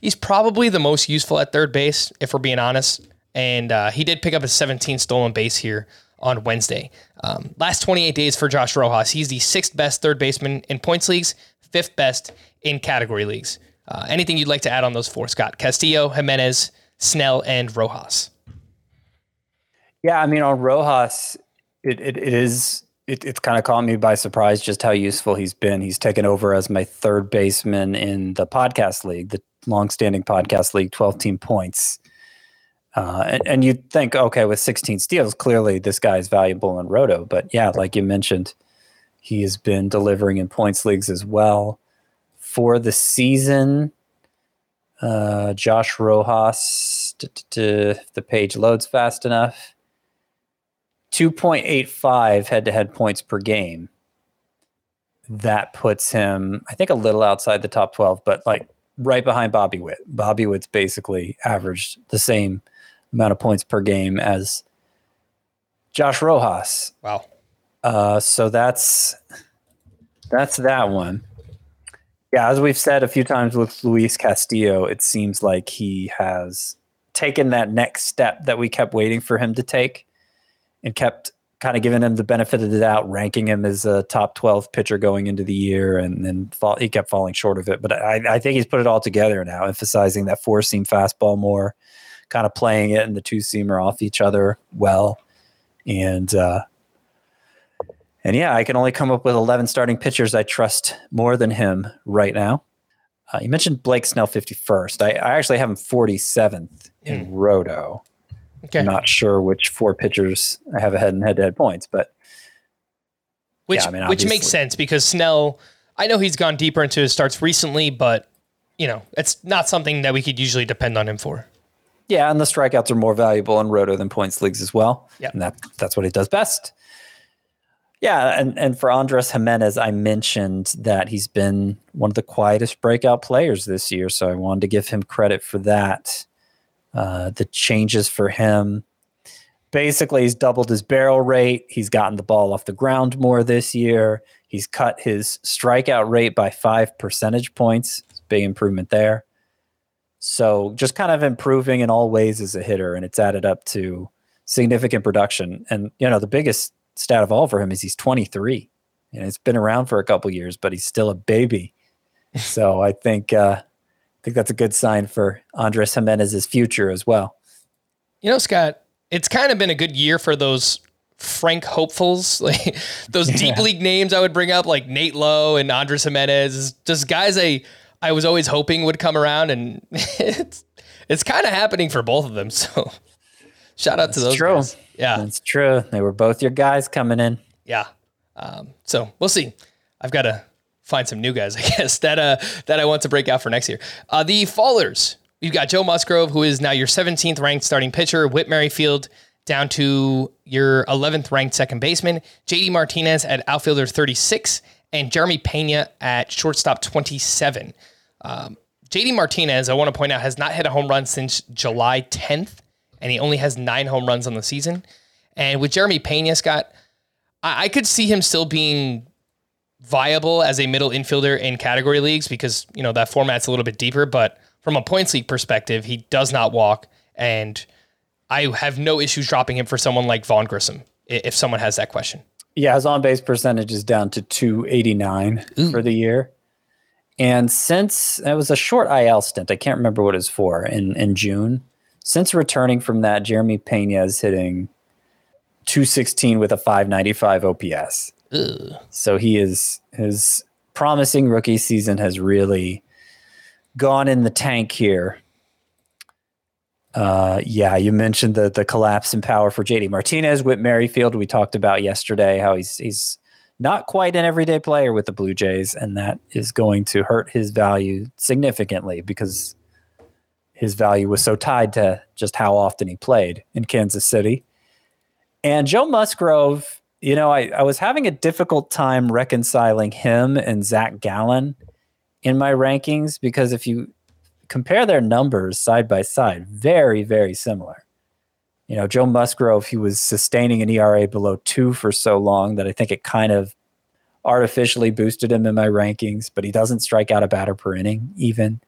[0.00, 3.00] He's probably the most useful at third base, if we're being honest.
[3.34, 5.86] And uh, he did pick up a 17 stolen base here
[6.18, 6.90] on Wednesday.
[7.24, 11.08] Um, last 28 days for Josh Rojas, he's the sixth best third baseman in points
[11.08, 11.34] leagues,
[11.72, 13.58] fifth best in category leagues.
[13.90, 15.58] Uh, anything you'd like to add on those four, Scott?
[15.58, 18.30] Castillo, Gimenez, Snell, and Rojas.
[20.02, 21.36] Yeah, I mean, on Rojas,
[21.82, 25.34] it, it, it is it, it's kind of caught me by surprise just how useful
[25.34, 25.80] he's been.
[25.80, 30.92] He's taken over as my third baseman in the podcast league, the longstanding podcast league,
[30.92, 31.98] 12 team points.
[32.94, 36.86] Uh, and, and you'd think, okay, with 16 steals, clearly this guy is valuable in
[36.86, 37.24] roto.
[37.24, 38.54] But yeah, like you mentioned,
[39.20, 41.80] he has been delivering in points leagues as well.
[42.52, 43.92] For the season,
[45.02, 49.74] Uh, Josh Rojas, t- t- if the page loads fast enough.
[51.10, 53.88] 2.85 head to head points per game.
[55.30, 59.52] That puts him, I think, a little outside the top 12, but like right behind
[59.52, 60.00] Bobby Witt.
[60.06, 62.60] Bobby Witt's basically averaged the same
[63.12, 64.64] amount of points per game as
[65.92, 66.92] Josh Rojas.
[67.02, 67.24] Wow.
[67.82, 69.14] Uh, so that's
[70.30, 71.24] that's that one.
[72.32, 76.76] Yeah, as we've said a few times with Luis Castillo, it seems like he has
[77.12, 80.06] taken that next step that we kept waiting for him to take,
[80.84, 84.04] and kept kind of giving him the benefit of the doubt, ranking him as a
[84.04, 87.82] top twelve pitcher going into the year, and then he kept falling short of it.
[87.82, 91.36] But I, I think he's put it all together now, emphasizing that four seam fastball
[91.36, 91.74] more,
[92.28, 95.18] kind of playing it and the two seamer off each other well,
[95.84, 96.32] and.
[96.34, 96.62] uh
[98.24, 101.50] and yeah, I can only come up with 11 starting pitchers I trust more than
[101.50, 102.64] him right now.
[103.32, 105.02] Uh, you mentioned Blake Snell 51st.
[105.02, 108.02] I, I actually have him 47th in Roto.
[108.64, 108.80] Okay.
[108.80, 112.14] I'm not sure which four pitchers I have ahead in head to head points, but
[113.66, 115.58] which yeah, I mean, which makes sense because Snell.
[115.96, 118.28] I know he's gone deeper into his starts recently, but
[118.78, 121.46] you know it's not something that we could usually depend on him for.
[122.08, 125.08] yeah, and the strikeouts are more valuable in Roto than points leagues as well.
[125.20, 125.32] Yep.
[125.32, 126.72] And that, that's what he does best.
[128.00, 132.80] Yeah, and, and for Andres Gimenez, I mentioned that he's been one of the quietest
[132.80, 136.24] breakout players this year, so I wanted to give him credit for that.
[136.94, 138.84] Uh, the changes for him
[139.70, 141.66] basically, he's doubled his barrel rate.
[141.68, 144.22] He's gotten the ball off the ground more this year.
[144.48, 148.02] He's cut his strikeout rate by five percentage points.
[148.28, 149.24] Big improvement there.
[150.18, 153.64] So just kind of improving in all ways as a hitter, and it's added up
[153.66, 154.10] to
[154.44, 155.64] significant production.
[155.70, 158.68] And you know, the biggest stat of all for him is he's 23.
[159.12, 161.74] And it's been around for a couple years, but he's still a baby.
[162.36, 167.06] so I think uh, I think that's a good sign for Andres Gimenez's future as
[167.06, 167.36] well.
[168.20, 170.80] You know, Scott, it's kind of been a good year for those
[171.16, 172.76] Frank hopefuls, like
[173.08, 177.08] those deep league names I would bring up, like Nate Lowe and Andres Gimenez, just
[177.08, 177.62] guys I
[178.02, 180.64] I was always hoping would come around, and it's
[181.08, 182.50] it's kind of happening for both of them.
[182.50, 182.90] So
[183.76, 184.54] shout out to That's those true.
[184.54, 184.76] guys.
[185.00, 185.82] Yeah, That's true.
[185.90, 187.38] They were both your guys coming in.
[187.64, 187.86] yeah.
[188.36, 189.52] Um, so we'll see.
[190.00, 190.42] I've got to
[190.82, 192.36] find some new guys, I guess that uh
[192.66, 193.78] that I want to break out for next year.
[194.08, 195.16] Uh, the fallers.
[195.40, 198.28] You've got Joe Musgrove, who is now your 17th ranked starting pitcher.
[198.28, 199.08] Whit Merrifield
[199.46, 202.20] down to your 11th ranked second baseman.
[202.46, 204.60] JD Martinez at outfielder 36,
[204.92, 207.72] and Jeremy Pena at shortstop 27.
[208.22, 208.56] Um,
[208.90, 212.02] JD Martinez, I want to point out, has not hit a home run since July
[212.02, 212.58] 10th,
[213.00, 214.84] and he only has nine home runs on the season.
[215.36, 216.72] And with Jeremy Pena, Scott,
[217.42, 219.06] I, I could see him still being
[219.80, 223.64] viable as a middle infielder in category leagues because you know that format's a little
[223.64, 224.06] bit deeper.
[224.06, 227.64] But from a points league perspective, he does not walk, and
[228.28, 231.88] I have no issues dropping him for someone like Vaughn Grissom if someone has that
[231.88, 232.22] question.
[232.54, 236.30] Yeah, his on base percentage is down to 289 for the year.
[237.18, 240.64] And since it was a short IL stint, I can't remember what it was for
[240.64, 241.62] in, in June.
[242.10, 244.68] Since returning from that, Jeremy Pena is hitting
[245.66, 248.12] 216 with a 595 OPS.
[248.90, 250.42] So he is his
[250.74, 252.82] promising rookie season has really
[253.76, 255.20] gone in the tank here.
[256.96, 261.14] Uh, yeah, you mentioned the the collapse in power for JD Martinez with Merrifield.
[261.14, 263.18] We talked about yesterday how he's he's
[263.60, 267.30] not quite an everyday player with the Blue Jays, and that is going to hurt
[267.30, 269.54] his value significantly because
[270.60, 274.44] his value was so tied to just how often he played in Kansas City.
[275.42, 280.62] And Joe Musgrove, you know, I, I was having a difficult time reconciling him and
[280.62, 281.54] Zach Gallen
[282.22, 283.90] in my rankings because if you
[284.48, 287.86] compare their numbers side by side, very, very similar.
[288.68, 292.66] You know, Joe Musgrove, he was sustaining an ERA below two for so long that
[292.66, 293.56] I think it kind of
[294.26, 298.12] artificially boosted him in my rankings, but he doesn't strike out a batter per inning
[298.14, 298.60] even.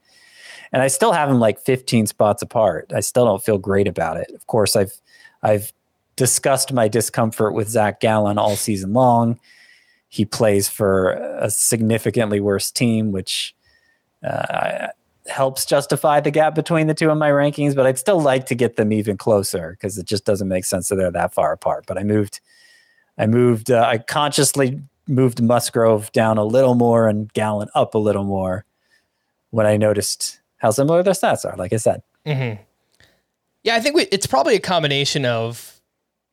[0.73, 2.93] And I still have them like 15 spots apart.
[2.95, 4.31] I still don't feel great about it.
[4.35, 4.95] Of course, I've
[5.43, 5.73] I've
[6.16, 9.39] discussed my discomfort with Zach Gallen all season long.
[10.09, 13.55] He plays for a significantly worse team, which
[14.23, 14.89] uh,
[15.27, 17.75] helps justify the gap between the two in my rankings.
[17.75, 20.89] But I'd still like to get them even closer because it just doesn't make sense
[20.89, 21.85] that they're that far apart.
[21.87, 22.41] But I moved,
[23.18, 27.99] I moved, uh, I consciously moved Musgrove down a little more and Gallen up a
[27.99, 28.64] little more
[29.51, 31.57] when I noticed how similar their stats are.
[31.57, 32.03] Like I said,
[33.65, 35.81] Yeah, I think we, it's probably a combination of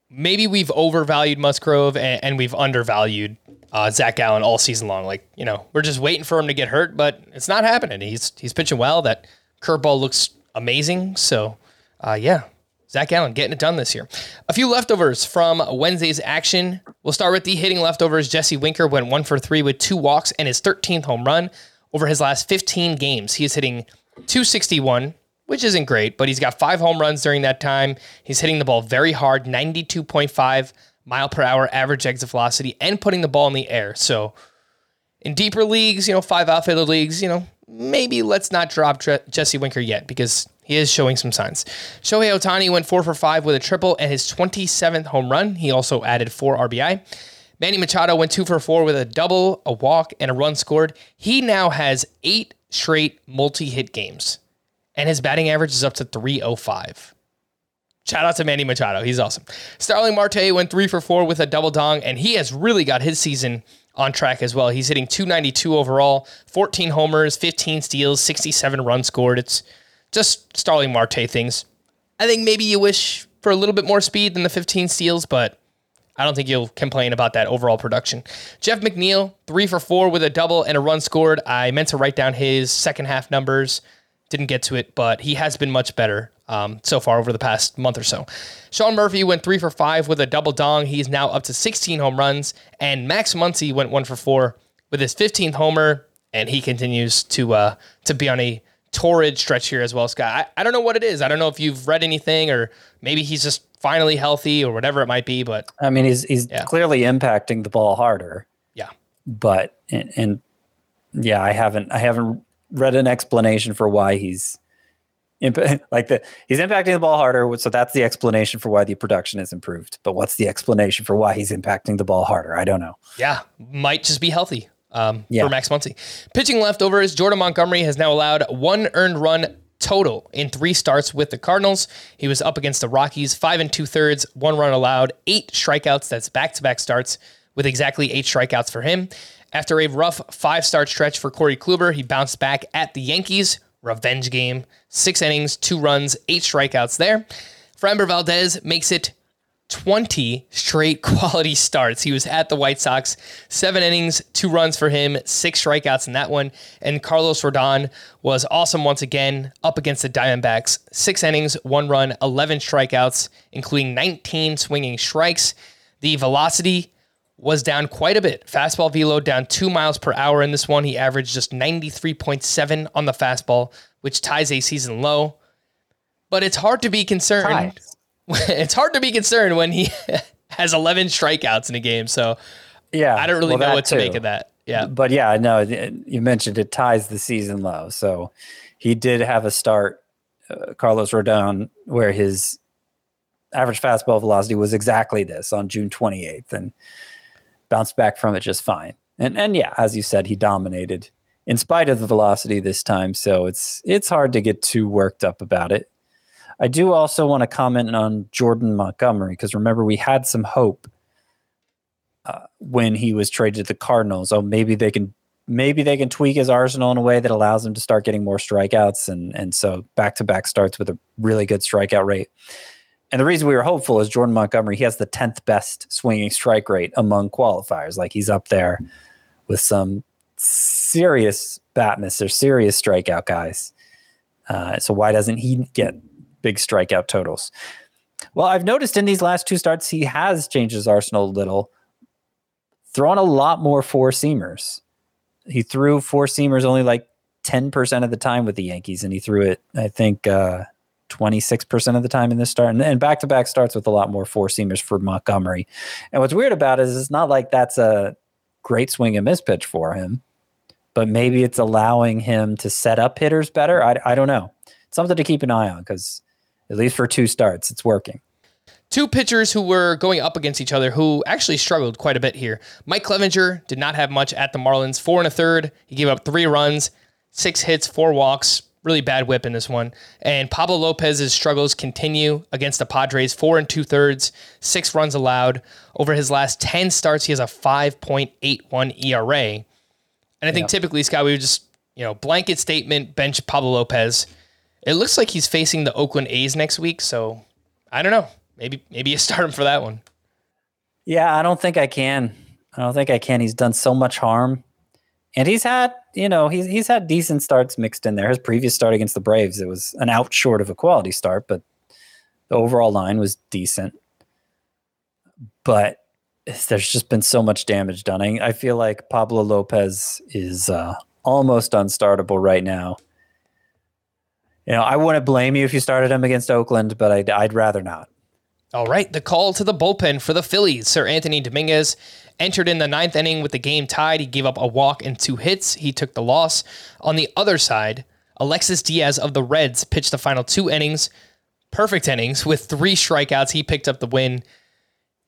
[0.10, 3.38] maybe we've overvalued Musgrove and, and we've undervalued
[3.72, 5.06] uh, Zach Gallen all season long.
[5.06, 8.02] Like you know, we're just waiting for him to get hurt, but it's not happening.
[8.02, 9.02] He's he's pitching well.
[9.02, 9.28] That
[9.62, 11.16] Curveball looks amazing.
[11.16, 11.58] So,
[12.00, 12.44] uh, yeah,
[12.90, 14.08] Zach Gallen getting it done this year.
[14.48, 16.82] A few leftovers from Wednesday's action.
[17.04, 18.30] We'll start with the hitting leftovers.
[18.30, 21.50] Jesse Winker went one for three with two walks and his 13th home run
[21.94, 23.36] over his last 15 games.
[23.36, 23.86] He is hitting
[24.28, 25.14] 261,
[25.46, 27.96] which isn't great, but he's got five home runs during that time.
[28.24, 30.74] He's hitting the ball very hard, 92.5
[31.06, 33.96] mile per hour average exit velocity, and putting the ball in the air.
[33.96, 34.34] So,
[35.22, 39.58] in deeper leagues, you know, five outfielder leagues, you know, maybe let's not drop Jesse
[39.58, 41.66] Winker yet because he is showing some signs.
[42.02, 45.56] Shohei Ohtani went four for five with a triple and his 27th home run.
[45.56, 47.02] He also added four RBI.
[47.60, 50.94] Manny Machado went two for four with a double, a walk, and a run scored.
[51.18, 54.40] He now has eight straight multi hit games,
[54.96, 57.16] and his batting average is up to 305.
[58.06, 59.04] Shout out to Manny Machado.
[59.04, 59.44] He's awesome.
[59.78, 63.02] Starling Marte went three for four with a double dong, and he has really got
[63.02, 63.64] his season
[63.94, 64.70] on track as well.
[64.70, 69.38] He's hitting 292 overall, 14 homers, 15 steals, 67 runs scored.
[69.38, 69.62] It's
[70.12, 71.66] just Starling Marte things.
[72.20, 75.26] I think maybe you wish for a little bit more speed than the 15 steals,
[75.26, 75.59] but
[76.20, 78.26] I don't think you'll complain about that overall production.
[78.60, 81.40] Jeff McNeil, three for four with a double and a run scored.
[81.46, 83.82] I meant to write down his second half numbers,
[84.30, 87.40] didn't get to it, but he has been much better um, so far over the
[87.40, 88.26] past month or so.
[88.70, 90.86] Sean Murphy went three for five with a double dong.
[90.88, 94.58] He's now up to 16 home runs, and Max Muncy went one for four
[94.92, 98.62] with his 15th homer, and he continues to uh, to be on a
[98.92, 100.34] torrid stretch here as well, Scott.
[100.34, 101.22] I, I don't know what it is.
[101.22, 105.02] I don't know if you've read anything or maybe he's just finally healthy or whatever
[105.02, 105.44] it might be.
[105.44, 106.66] But I mean, he's he's yeah.
[106.66, 108.48] clearly impacting the ball harder.
[108.74, 108.90] Yeah.
[109.26, 110.42] But and, and,
[111.14, 114.60] yeah, I haven't I haven't read an explanation for why he's
[115.42, 115.58] imp-
[115.92, 117.50] like the he's impacting the ball harder.
[117.58, 120.00] So that's the explanation for why the production is improved.
[120.04, 122.56] But what's the explanation for why he's impacting the ball harder?
[122.58, 122.98] I don't know.
[123.18, 125.44] Yeah, might just be healthy um, yeah.
[125.44, 125.96] for Max Muncy.
[126.34, 131.30] Pitching leftovers, Jordan Montgomery has now allowed one earned run total in three starts with
[131.30, 131.88] the Cardinals.
[132.18, 136.10] He was up against the Rockies, five and two thirds, one run allowed, eight strikeouts.
[136.10, 137.18] That's back to back starts
[137.56, 139.10] with exactly eight strikeouts for him.
[139.52, 143.60] After a rough five start stretch for Corey Kluber, he bounced back at the Yankees.
[143.82, 147.26] Revenge game, six innings, two runs, eight strikeouts there.
[147.80, 149.14] Framber Valdez makes it
[149.70, 152.02] 20 straight quality starts.
[152.02, 153.16] He was at the White Sox,
[153.48, 156.52] seven innings, two runs for him, six strikeouts in that one.
[156.82, 157.90] And Carlos Rodon
[158.22, 160.80] was awesome once again up against the Diamondbacks.
[160.92, 165.54] Six innings, one run, 11 strikeouts, including 19 swinging strikes.
[166.02, 166.92] The velocity
[167.38, 168.46] was down quite a bit.
[168.48, 170.84] Fastball velo down two miles per hour in this one.
[170.84, 175.36] He averaged just 93.7 on the fastball, which ties a season low.
[176.30, 177.80] But it's hard to be concerned
[178.48, 179.90] it's hard to be concerned when he
[180.50, 182.08] has 11 strikeouts in a game.
[182.08, 182.38] So
[182.92, 183.96] yeah, I don't really well, know what too.
[183.96, 184.52] to make of that.
[184.66, 187.90] Yeah, but yeah, no, you mentioned it ties the season low.
[187.90, 188.32] So
[188.78, 190.04] he did have a start,
[190.48, 192.60] uh, Carlos Rodon, where his
[193.52, 196.72] average fastball velocity was exactly this on June 28th, and
[197.68, 198.94] bounced back from it just fine.
[199.18, 201.10] And and yeah, as you said, he dominated
[201.48, 203.16] in spite of the velocity this time.
[203.16, 205.90] So it's it's hard to get too worked up about it.
[206.60, 210.90] I do also want to comment on Jordan Montgomery because remember we had some hope
[212.26, 214.32] uh, when he was traded to the Cardinals.
[214.32, 215.14] Oh, maybe they can
[215.48, 218.24] maybe they can tweak his arsenal in a way that allows him to start getting
[218.24, 222.28] more strikeouts and and so back to back starts with a really good strikeout rate.
[223.12, 224.76] And the reason we were hopeful is Jordan Montgomery.
[224.76, 227.98] He has the tenth best swinging strike rate among qualifiers.
[227.98, 228.80] Like he's up there
[229.48, 230.04] with some
[230.38, 233.74] serious batness or serious strikeout guys.
[234.48, 235.96] Uh, so why doesn't he get
[236.42, 237.52] big strikeout totals.
[238.34, 241.72] Well, I've noticed in these last two starts, he has changed his arsenal a little,
[242.94, 244.82] thrown a lot more four seamers.
[245.46, 247.08] He threw four seamers only like
[247.44, 250.66] 10% of the time with the Yankees, and he threw it, I think, uh,
[251.10, 252.76] 26% of the time in this start.
[252.76, 255.68] And back to back starts with a lot more four seamers for Montgomery.
[256.12, 258.16] And what's weird about it is it's not like that's a
[258.62, 260.22] great swing and miss pitch for him,
[260.94, 263.84] but maybe it's allowing him to set up hitters better.
[263.84, 264.52] I, I don't know.
[264.92, 266.22] something to keep an eye on because
[266.70, 268.22] at least for two starts, it's working.
[268.90, 272.36] Two pitchers who were going up against each other who actually struggled quite a bit
[272.36, 272.60] here.
[272.88, 275.00] Mike Clevinger did not have much at the Marlins.
[275.00, 275.72] Four and a third.
[275.86, 276.90] He gave up three runs,
[277.32, 278.64] six hits, four walks.
[278.82, 279.94] Really bad whip in this one.
[280.22, 283.34] And Pablo Lopez's struggles continue against the Padres.
[283.34, 285.62] Four and two thirds, six runs allowed.
[285.98, 289.66] Over his last 10 starts, he has a 5.81 ERA.
[290.42, 291.66] And I think typically, Scott, we would just,
[291.96, 294.26] you know, blanket statement, bench Pablo Lopez.
[294.84, 297.44] It looks like he's facing the Oakland A's next week, so
[297.92, 298.28] I don't know.
[298.58, 300.02] Maybe maybe you start him for that one.
[301.06, 302.36] Yeah, I don't think I can.
[302.76, 303.42] I don't think I can.
[303.42, 304.64] He's done so much harm
[305.36, 308.30] And he's had, you know, he's he's had decent starts mixed in there.
[308.30, 311.48] His previous start against the Braves, it was an out short of a quality start,
[311.48, 311.62] but
[312.50, 313.94] the overall line was decent.
[315.64, 315.98] But
[316.68, 318.22] there's just been so much damage done.
[318.22, 322.98] I, feel like Pablo Lopez is uh, almost unstartable right now.
[324.70, 327.54] You know, I wouldn't blame you if you started him against Oakland, but I'd, I'd
[327.54, 328.08] rather not.
[328.72, 330.86] All right, the call to the bullpen for the Phillies.
[330.86, 331.98] Seranthony Dominguez
[332.40, 334.20] entered in the ninth inning with the game tied.
[334.20, 335.74] He gave up a walk and two hits.
[335.74, 336.64] He took the loss.
[337.02, 338.06] On the other side,
[338.38, 341.10] Alexis Diaz of the Reds pitched the final two innings,
[341.72, 343.52] perfect innings with three strikeouts.
[343.52, 344.44] He picked up the win.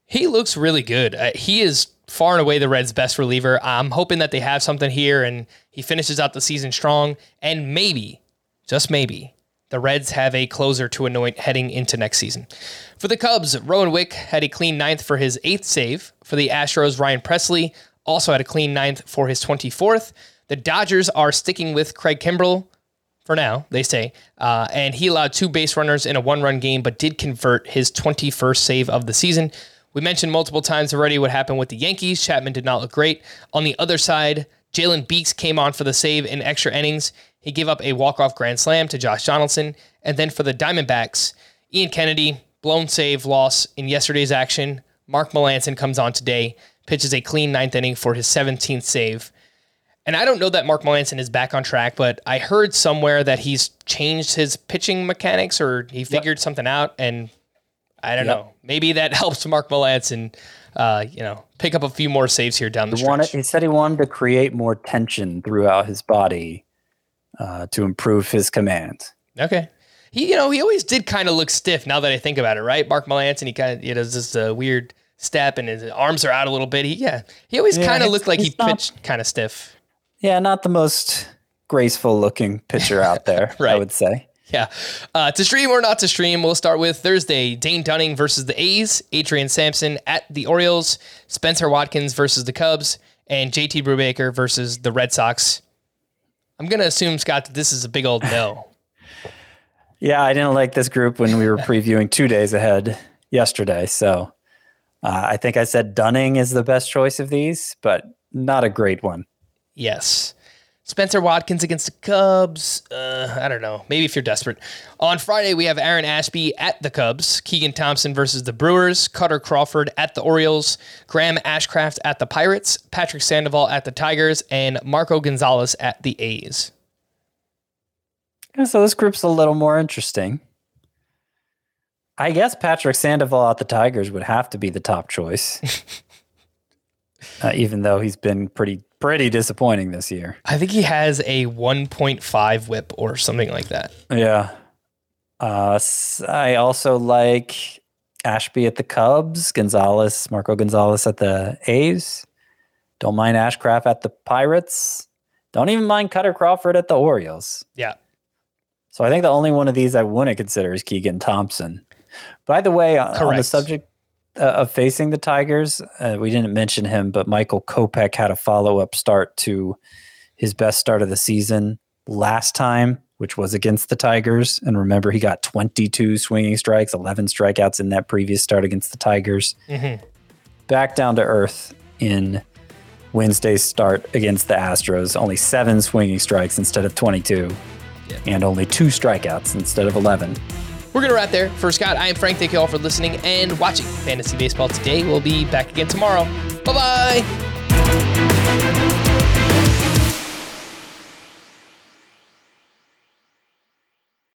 [0.06, 1.16] He looks really good.
[1.16, 3.60] Uh, he is far and away the Reds' best reliever.
[3.64, 7.18] I'm hoping that they have something here and he finishes out the season strong.
[7.42, 8.22] And maybe,
[8.72, 9.34] just maybe,
[9.68, 12.48] the Reds have a closer to anoint heading into next season.
[12.98, 16.14] For the Cubs, Rowan Wick had a clean ninth for his eighth save.
[16.24, 17.74] For the Astros, Ryan Pressly
[18.06, 20.14] also had a clean ninth for his 24th.
[20.48, 22.66] The Dodgers are sticking with Craig Kimbrel
[23.26, 24.14] for now, they say.
[24.38, 27.68] Uh, and he allowed two base runners in a one run game, but did convert
[27.68, 29.52] his 21st save of the season.
[29.94, 32.26] We mentioned multiple times already what happened with the Yankees.
[32.26, 33.22] Chapman did not look great.
[33.52, 37.12] On the other side, Jalen Beeks came on for the save in extra innings.
[37.42, 39.76] He gave up a walk-off grand slam to Josh Donaldson.
[40.04, 41.34] And then for the Diamondbacks,
[41.74, 44.82] Ian Kennedy, blown save loss in yesterday's action.
[45.08, 49.32] Mark Melancon comes on today, pitches a clean ninth inning for his 17th save.
[50.06, 53.24] And I don't know that Mark Melancon is back on track, but I heard somewhere
[53.24, 56.40] that he's changed his pitching mechanics or he figured yep.
[56.40, 56.94] something out.
[56.98, 57.30] And
[58.04, 58.38] I don't yep.
[58.38, 58.54] know.
[58.64, 60.34] Maybe that helps Mark Melancon,
[60.76, 63.10] uh, you know, pick up a few more saves here down the he stretch.
[63.10, 66.66] Wanted, he said he wanted to create more tension throughout his body
[67.42, 69.02] uh, to improve his command.
[69.40, 69.68] Okay.
[70.12, 71.88] He, you know, he always did kind of look stiff.
[71.88, 72.88] Now that I think about it, right?
[72.88, 76.24] Mark Melancon, he kind of, you know, does this uh, weird step and his arms
[76.24, 76.86] are out a little bit.
[76.86, 79.76] He, yeah, he always yeah, kind of looked like he not, pitched kind of stiff.
[80.20, 81.28] Yeah, not the most
[81.68, 83.76] graceful looking pitcher out there, right.
[83.76, 84.28] I would say.
[84.48, 84.68] Yeah.
[85.16, 87.56] Uh, to stream or not to stream, we'll start with Thursday.
[87.56, 93.00] Dane Dunning versus the A's, Adrian Sampson at the Orioles, Spencer Watkins versus the Cubs,
[93.28, 95.62] and JT Brubaker versus the Red Sox.
[96.62, 98.68] I'm going to assume, Scott, that this is a big old no.
[100.00, 103.00] yeah, I didn't like this group when we were previewing two days ahead
[103.32, 103.88] yesterday.
[103.88, 104.32] So
[105.02, 108.70] uh, I think I said Dunning is the best choice of these, but not a
[108.70, 109.26] great one.
[109.74, 110.36] Yes.
[110.84, 112.84] Spencer Watkins against the Cubs.
[112.92, 113.86] Uh, I don't know.
[113.88, 114.58] Maybe if you're desperate.
[115.00, 119.42] On Friday, we have Aaron Ashby at the Cubs, Keegan Thompson versus the Brewers, Kutter
[119.42, 120.78] Crawford at the Orioles,
[121.08, 126.20] Graham Ashcraft at the Pirates, Patrick Sandoval at the Tigers, and Marco Gonzalez at the
[126.20, 126.72] A's.
[128.58, 130.42] Yeah, so this group's a little more interesting.
[132.18, 135.84] I guess Patrick Sandoval at the Tigers would have to be the top choice.
[137.42, 140.38] uh, even though he's been pretty pretty disappointing this year.
[140.46, 143.92] I think he has a 1.5 whip or something like that.
[144.10, 144.56] Yeah.
[145.40, 145.80] Uh,
[146.28, 147.82] I also like
[148.24, 152.26] Ashby at the Cubs, Gonzalez, Marco Gonzalez at the A's.
[153.00, 155.08] Don't mind Ashcraft at the Pirates.
[155.52, 157.66] Don't even mind Kutter Crawford at the Orioles.
[157.76, 157.96] Yeah.
[158.92, 161.84] So I think the only one of these I wouldn't consider is Keegan Thompson.
[162.46, 163.22] By the way, Correct.
[163.22, 163.88] on the subject
[164.40, 165.82] uh, of facing the Tigers.
[166.00, 169.76] Uh, we didn't mention him, but Michael Kopech had a follow up start to
[170.36, 174.60] his best start of the season last time, which was against the Tigers.
[174.64, 178.98] And remember, he got 22 swinging strikes, 11 strikeouts in that previous start against the
[178.98, 179.56] Tigers.
[179.68, 180.04] Mm-hmm.
[180.68, 182.42] Back down to earth in
[183.14, 187.54] Wednesday's start against the Astros, only seven swinging strikes instead of 22,
[188.08, 188.18] yeah.
[188.26, 190.36] and only two strikeouts instead of 11.
[190.94, 191.50] We're going to wrap there.
[191.52, 192.38] For Scott, I am Frank.
[192.38, 195.04] Thank you all for listening and watching Fantasy Baseball today.
[195.04, 196.26] We'll be back again tomorrow.
[196.66, 198.88] Bye bye.